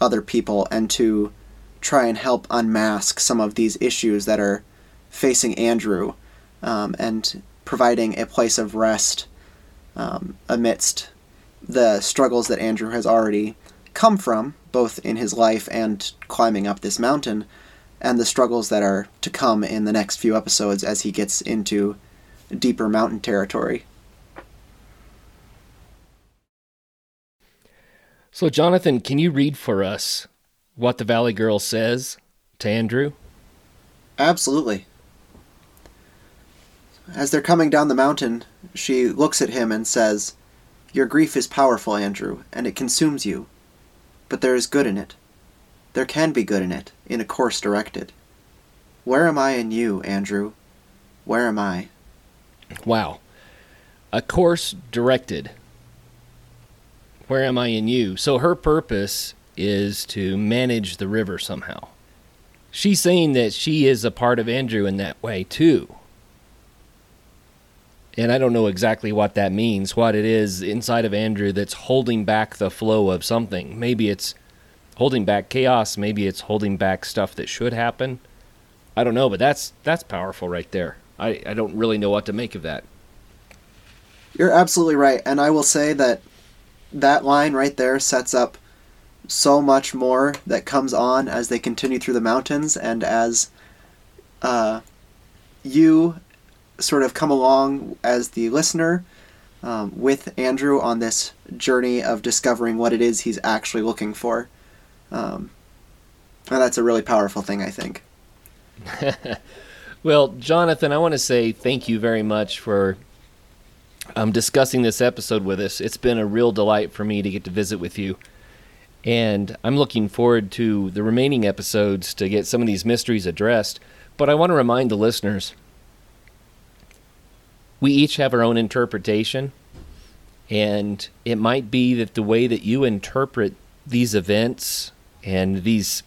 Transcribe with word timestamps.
other 0.00 0.20
people 0.20 0.66
and 0.70 0.90
to 0.90 1.32
try 1.80 2.06
and 2.06 2.18
help 2.18 2.46
unmask 2.50 3.20
some 3.20 3.40
of 3.40 3.54
these 3.54 3.78
issues 3.80 4.24
that 4.24 4.40
are 4.40 4.62
facing 5.10 5.54
Andrew 5.54 6.14
um, 6.62 6.94
and 6.98 7.42
providing 7.64 8.18
a 8.18 8.26
place 8.26 8.58
of 8.58 8.74
rest 8.74 9.26
um, 9.96 10.36
amidst 10.48 11.10
the 11.62 12.00
struggles 12.00 12.48
that 12.48 12.58
Andrew 12.58 12.90
has 12.90 13.06
already 13.06 13.54
come 13.94 14.16
from, 14.16 14.54
both 14.72 14.98
in 15.04 15.16
his 15.16 15.34
life 15.34 15.68
and 15.70 16.12
climbing 16.28 16.66
up 16.66 16.80
this 16.80 16.98
mountain, 16.98 17.44
and 18.00 18.18
the 18.18 18.24
struggles 18.24 18.70
that 18.70 18.82
are 18.82 19.08
to 19.20 19.30
come 19.30 19.62
in 19.62 19.84
the 19.84 19.92
next 19.92 20.16
few 20.16 20.36
episodes 20.36 20.82
as 20.82 21.02
he 21.02 21.12
gets 21.12 21.40
into 21.40 21.96
deeper 22.56 22.88
mountain 22.88 23.20
territory. 23.20 23.84
So, 28.32 28.48
Jonathan, 28.48 29.00
can 29.00 29.18
you 29.18 29.30
read 29.30 29.58
for 29.58 29.82
us 29.82 30.28
what 30.76 30.98
the 30.98 31.04
Valley 31.04 31.32
Girl 31.32 31.58
says 31.58 32.16
to 32.60 32.68
Andrew? 32.68 33.12
Absolutely. 34.18 34.86
As 37.14 37.30
they're 37.30 37.42
coming 37.42 37.70
down 37.70 37.88
the 37.88 37.94
mountain, 37.94 38.44
she 38.72 39.08
looks 39.08 39.42
at 39.42 39.50
him 39.50 39.72
and 39.72 39.86
says, 39.86 40.34
Your 40.92 41.06
grief 41.06 41.36
is 41.36 41.48
powerful, 41.48 41.96
Andrew, 41.96 42.44
and 42.52 42.66
it 42.68 42.76
consumes 42.76 43.26
you. 43.26 43.46
But 44.28 44.42
there 44.42 44.54
is 44.54 44.68
good 44.68 44.86
in 44.86 44.96
it. 44.96 45.16
There 45.94 46.06
can 46.06 46.32
be 46.32 46.44
good 46.44 46.62
in 46.62 46.70
it, 46.70 46.92
in 47.06 47.20
a 47.20 47.24
course 47.24 47.60
directed. 47.60 48.12
Where 49.04 49.26
am 49.26 49.38
I 49.38 49.52
in 49.52 49.72
you, 49.72 50.02
Andrew? 50.02 50.52
Where 51.24 51.48
am 51.48 51.58
I? 51.58 51.88
Wow. 52.84 53.18
A 54.12 54.22
course 54.22 54.76
directed. 54.92 55.50
Where 57.30 57.44
am 57.44 57.58
I 57.58 57.68
in 57.68 57.86
you? 57.86 58.16
So 58.16 58.38
her 58.38 58.56
purpose 58.56 59.34
is 59.56 60.04
to 60.06 60.36
manage 60.36 60.96
the 60.96 61.06
river 61.06 61.38
somehow. 61.38 61.86
She's 62.72 63.00
saying 63.00 63.34
that 63.34 63.52
she 63.52 63.86
is 63.86 64.04
a 64.04 64.10
part 64.10 64.40
of 64.40 64.48
Andrew 64.48 64.84
in 64.84 64.96
that 64.96 65.22
way 65.22 65.44
too. 65.44 65.94
And 68.18 68.32
I 68.32 68.38
don't 68.38 68.52
know 68.52 68.66
exactly 68.66 69.12
what 69.12 69.34
that 69.34 69.52
means, 69.52 69.94
what 69.94 70.16
it 70.16 70.24
is 70.24 70.60
inside 70.60 71.04
of 71.04 71.14
Andrew 71.14 71.52
that's 71.52 71.74
holding 71.74 72.24
back 72.24 72.56
the 72.56 72.68
flow 72.68 73.10
of 73.10 73.24
something. 73.24 73.78
Maybe 73.78 74.10
it's 74.10 74.34
holding 74.96 75.24
back 75.24 75.48
chaos, 75.48 75.96
maybe 75.96 76.26
it's 76.26 76.40
holding 76.40 76.76
back 76.76 77.04
stuff 77.04 77.36
that 77.36 77.48
should 77.48 77.72
happen. 77.72 78.18
I 78.96 79.04
don't 79.04 79.14
know, 79.14 79.30
but 79.30 79.38
that's 79.38 79.72
that's 79.84 80.02
powerful 80.02 80.48
right 80.48 80.68
there. 80.72 80.96
I, 81.16 81.40
I 81.46 81.54
don't 81.54 81.76
really 81.76 81.96
know 81.96 82.10
what 82.10 82.26
to 82.26 82.32
make 82.32 82.56
of 82.56 82.62
that. 82.62 82.82
You're 84.36 84.50
absolutely 84.50 84.96
right, 84.96 85.22
and 85.24 85.40
I 85.40 85.50
will 85.50 85.62
say 85.62 85.92
that 85.92 86.22
that 86.92 87.24
line 87.24 87.52
right 87.52 87.76
there 87.76 87.98
sets 87.98 88.34
up 88.34 88.58
so 89.28 89.62
much 89.62 89.94
more 89.94 90.34
that 90.46 90.64
comes 90.64 90.92
on 90.92 91.28
as 91.28 91.48
they 91.48 91.58
continue 91.58 91.98
through 91.98 92.14
the 92.14 92.20
mountains 92.20 92.76
and 92.76 93.04
as 93.04 93.50
uh, 94.42 94.80
you 95.62 96.18
sort 96.78 97.02
of 97.02 97.14
come 97.14 97.30
along 97.30 97.96
as 98.02 98.30
the 98.30 98.50
listener 98.50 99.04
um, 99.62 99.92
with 99.94 100.32
Andrew 100.38 100.80
on 100.80 100.98
this 100.98 101.32
journey 101.56 102.02
of 102.02 102.22
discovering 102.22 102.78
what 102.78 102.92
it 102.92 103.00
is 103.00 103.20
he's 103.20 103.38
actually 103.44 103.82
looking 103.82 104.14
for. 104.14 104.48
Um, 105.12 105.50
and 106.50 106.60
that's 106.60 106.78
a 106.78 106.82
really 106.82 107.02
powerful 107.02 107.42
thing, 107.42 107.62
I 107.62 107.70
think. 107.70 108.02
well, 110.02 110.28
Jonathan, 110.28 110.92
I 110.92 110.98
want 110.98 111.12
to 111.12 111.18
say 111.18 111.52
thank 111.52 111.88
you 111.88 111.98
very 112.00 112.22
much 112.22 112.58
for 112.58 112.96
um, 114.16 114.32
discussing 114.32 114.82
this 114.82 115.00
episode 115.00 115.44
with 115.44 115.60
us. 115.60 115.80
It's 115.80 115.96
been 115.96 116.18
a 116.18 116.26
real 116.26 116.52
delight 116.52 116.92
for 116.92 117.04
me 117.04 117.22
to 117.22 117.30
get 117.30 117.44
to 117.44 117.50
visit 117.50 117.78
with 117.78 117.98
you. 117.98 118.16
And 119.04 119.56
I'm 119.64 119.76
looking 119.76 120.08
forward 120.08 120.50
to 120.52 120.90
the 120.90 121.02
remaining 121.02 121.46
episodes 121.46 122.12
to 122.14 122.28
get 122.28 122.46
some 122.46 122.60
of 122.60 122.66
these 122.66 122.84
mysteries 122.84 123.26
addressed. 123.26 123.80
But 124.16 124.28
I 124.28 124.34
want 124.34 124.50
to 124.50 124.54
remind 124.54 124.90
the 124.90 124.96
listeners 124.96 125.54
we 127.80 127.92
each 127.92 128.16
have 128.16 128.34
our 128.34 128.42
own 128.42 128.56
interpretation. 128.56 129.52
And 130.50 131.08
it 131.24 131.36
might 131.36 131.70
be 131.70 131.94
that 131.94 132.14
the 132.14 132.22
way 132.22 132.46
that 132.46 132.62
you 132.62 132.84
interpret 132.84 133.54
these 133.86 134.14
events 134.14 134.92
and 135.24 135.64
these 135.64 136.02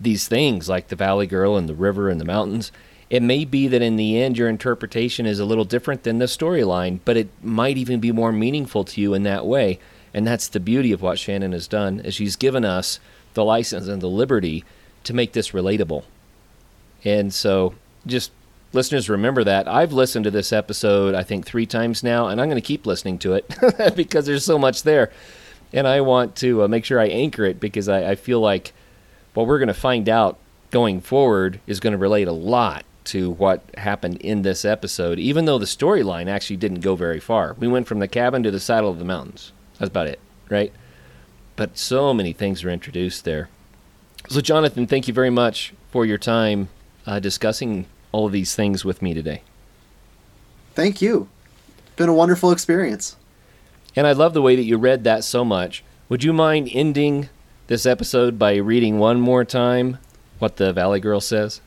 these 0.00 0.28
things 0.28 0.68
like 0.68 0.88
the 0.88 0.96
Valley 0.96 1.26
Girl 1.26 1.56
and 1.56 1.68
the 1.68 1.74
river 1.74 2.08
and 2.08 2.20
the 2.20 2.24
mountains, 2.24 2.70
it 3.10 3.22
may 3.22 3.44
be 3.44 3.68
that 3.68 3.82
in 3.82 3.96
the 3.96 4.20
end 4.20 4.36
your 4.36 4.48
interpretation 4.48 5.24
is 5.26 5.40
a 5.40 5.44
little 5.44 5.64
different 5.64 6.02
than 6.02 6.18
the 6.18 6.26
storyline, 6.26 7.00
but 7.04 7.16
it 7.16 7.28
might 7.42 7.78
even 7.78 8.00
be 8.00 8.12
more 8.12 8.32
meaningful 8.32 8.84
to 8.84 9.00
you 9.00 9.14
in 9.14 9.22
that 9.22 9.46
way. 9.46 9.78
And 10.12 10.26
that's 10.26 10.48
the 10.48 10.60
beauty 10.60 10.92
of 10.92 11.00
what 11.00 11.18
Shannon 11.18 11.52
has 11.52 11.68
done, 11.68 12.00
is 12.00 12.14
she's 12.14 12.36
given 12.36 12.64
us 12.64 13.00
the 13.34 13.44
license 13.44 13.88
and 13.88 14.02
the 14.02 14.08
liberty 14.08 14.64
to 15.04 15.14
make 15.14 15.32
this 15.32 15.52
relatable. 15.52 16.04
And 17.04 17.32
so 17.32 17.74
just 18.06 18.30
listeners 18.72 19.08
remember 19.08 19.42
that. 19.44 19.66
I've 19.66 19.92
listened 19.92 20.24
to 20.24 20.30
this 20.30 20.52
episode 20.52 21.14
I 21.14 21.22
think 21.22 21.46
3 21.46 21.64
times 21.64 22.02
now 22.02 22.28
and 22.28 22.40
I'm 22.40 22.48
going 22.48 22.60
to 22.60 22.66
keep 22.66 22.86
listening 22.86 23.18
to 23.20 23.34
it 23.34 23.54
because 23.96 24.26
there's 24.26 24.44
so 24.44 24.58
much 24.58 24.82
there. 24.82 25.10
And 25.72 25.86
I 25.86 26.00
want 26.02 26.36
to 26.36 26.64
uh, 26.64 26.68
make 26.68 26.84
sure 26.84 27.00
I 27.00 27.06
anchor 27.06 27.44
it 27.44 27.60
because 27.60 27.88
I, 27.88 28.10
I 28.10 28.14
feel 28.16 28.40
like 28.40 28.72
what 29.32 29.46
we're 29.46 29.58
going 29.58 29.68
to 29.68 29.74
find 29.74 30.08
out 30.08 30.38
going 30.70 31.00
forward 31.00 31.60
is 31.66 31.80
going 31.80 31.92
to 31.92 31.98
relate 31.98 32.28
a 32.28 32.32
lot 32.32 32.84
to 33.08 33.30
what 33.30 33.62
happened 33.76 34.16
in 34.20 34.42
this 34.42 34.64
episode, 34.64 35.18
even 35.18 35.44
though 35.44 35.58
the 35.58 35.66
storyline 35.66 36.28
actually 36.28 36.56
didn't 36.56 36.80
go 36.80 36.94
very 36.94 37.20
far. 37.20 37.54
We 37.58 37.68
went 37.68 37.86
from 37.86 37.98
the 37.98 38.08
cabin 38.08 38.42
to 38.42 38.50
the 38.50 38.60
saddle 38.60 38.90
of 38.90 38.98
the 38.98 39.04
mountains. 39.04 39.52
That's 39.78 39.90
about 39.90 40.06
it, 40.06 40.20
right? 40.48 40.72
But 41.56 41.76
so 41.76 42.14
many 42.14 42.32
things 42.32 42.62
were 42.62 42.70
introduced 42.70 43.24
there. 43.24 43.48
So, 44.28 44.40
Jonathan, 44.40 44.86
thank 44.86 45.08
you 45.08 45.14
very 45.14 45.30
much 45.30 45.72
for 45.90 46.04
your 46.04 46.18
time 46.18 46.68
uh, 47.06 47.18
discussing 47.18 47.86
all 48.12 48.26
of 48.26 48.32
these 48.32 48.54
things 48.54 48.84
with 48.84 49.00
me 49.00 49.14
today. 49.14 49.42
Thank 50.74 51.00
you. 51.00 51.28
It's 51.86 51.96
Been 51.96 52.08
a 52.08 52.14
wonderful 52.14 52.52
experience. 52.52 53.16
And 53.96 54.06
I 54.06 54.12
love 54.12 54.34
the 54.34 54.42
way 54.42 54.54
that 54.54 54.64
you 54.64 54.76
read 54.76 55.04
that 55.04 55.24
so 55.24 55.44
much. 55.44 55.82
Would 56.08 56.22
you 56.22 56.32
mind 56.32 56.68
ending 56.72 57.28
this 57.66 57.86
episode 57.86 58.38
by 58.38 58.56
reading 58.56 58.98
one 58.98 59.20
more 59.20 59.44
time 59.44 59.98
what 60.38 60.56
the 60.56 60.72
Valley 60.72 61.00
Girl 61.00 61.20
says? 61.20 61.60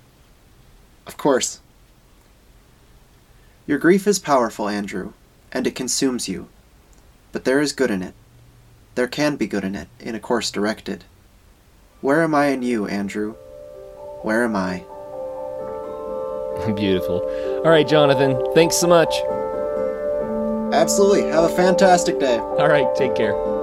Of 1.08 1.18
course. 1.18 1.60
Your 3.68 3.78
grief 3.78 4.08
is 4.08 4.20
powerful, 4.20 4.68
Andrew, 4.68 5.14
and 5.52 5.66
it 5.68 5.76
consumes 5.76 6.28
you. 6.28 6.48
But 7.32 7.46
there 7.46 7.62
is 7.62 7.74
good 7.74 7.92
in 7.92 8.02
it. 8.02 8.14
There 8.96 9.08
can 9.08 9.36
be 9.36 9.48
good 9.48 9.64
in 9.64 9.76
it, 9.76 9.88
in 10.00 10.16
a 10.16 10.20
course 10.20 10.52
directed. 10.52 11.06
Where 12.02 12.24
am 12.24 12.36
I 12.36 12.48
in 12.48 12.64
you, 12.64 12.88
Andrew? 12.88 13.34
Where 14.24 14.44
am 14.44 14.56
I? 14.56 14.84
Beautiful. 16.76 17.22
All 17.64 17.72
right, 17.72 17.88
Jonathan, 17.88 18.44
thanks 18.54 18.76
so 18.76 18.88
much. 18.88 19.14
Absolutely. 20.74 21.30
Have 21.30 21.44
a 21.46 21.56
fantastic 21.56 22.20
day. 22.20 22.40
All 22.40 22.68
right, 22.68 22.94
take 22.96 23.16
care. 23.16 23.61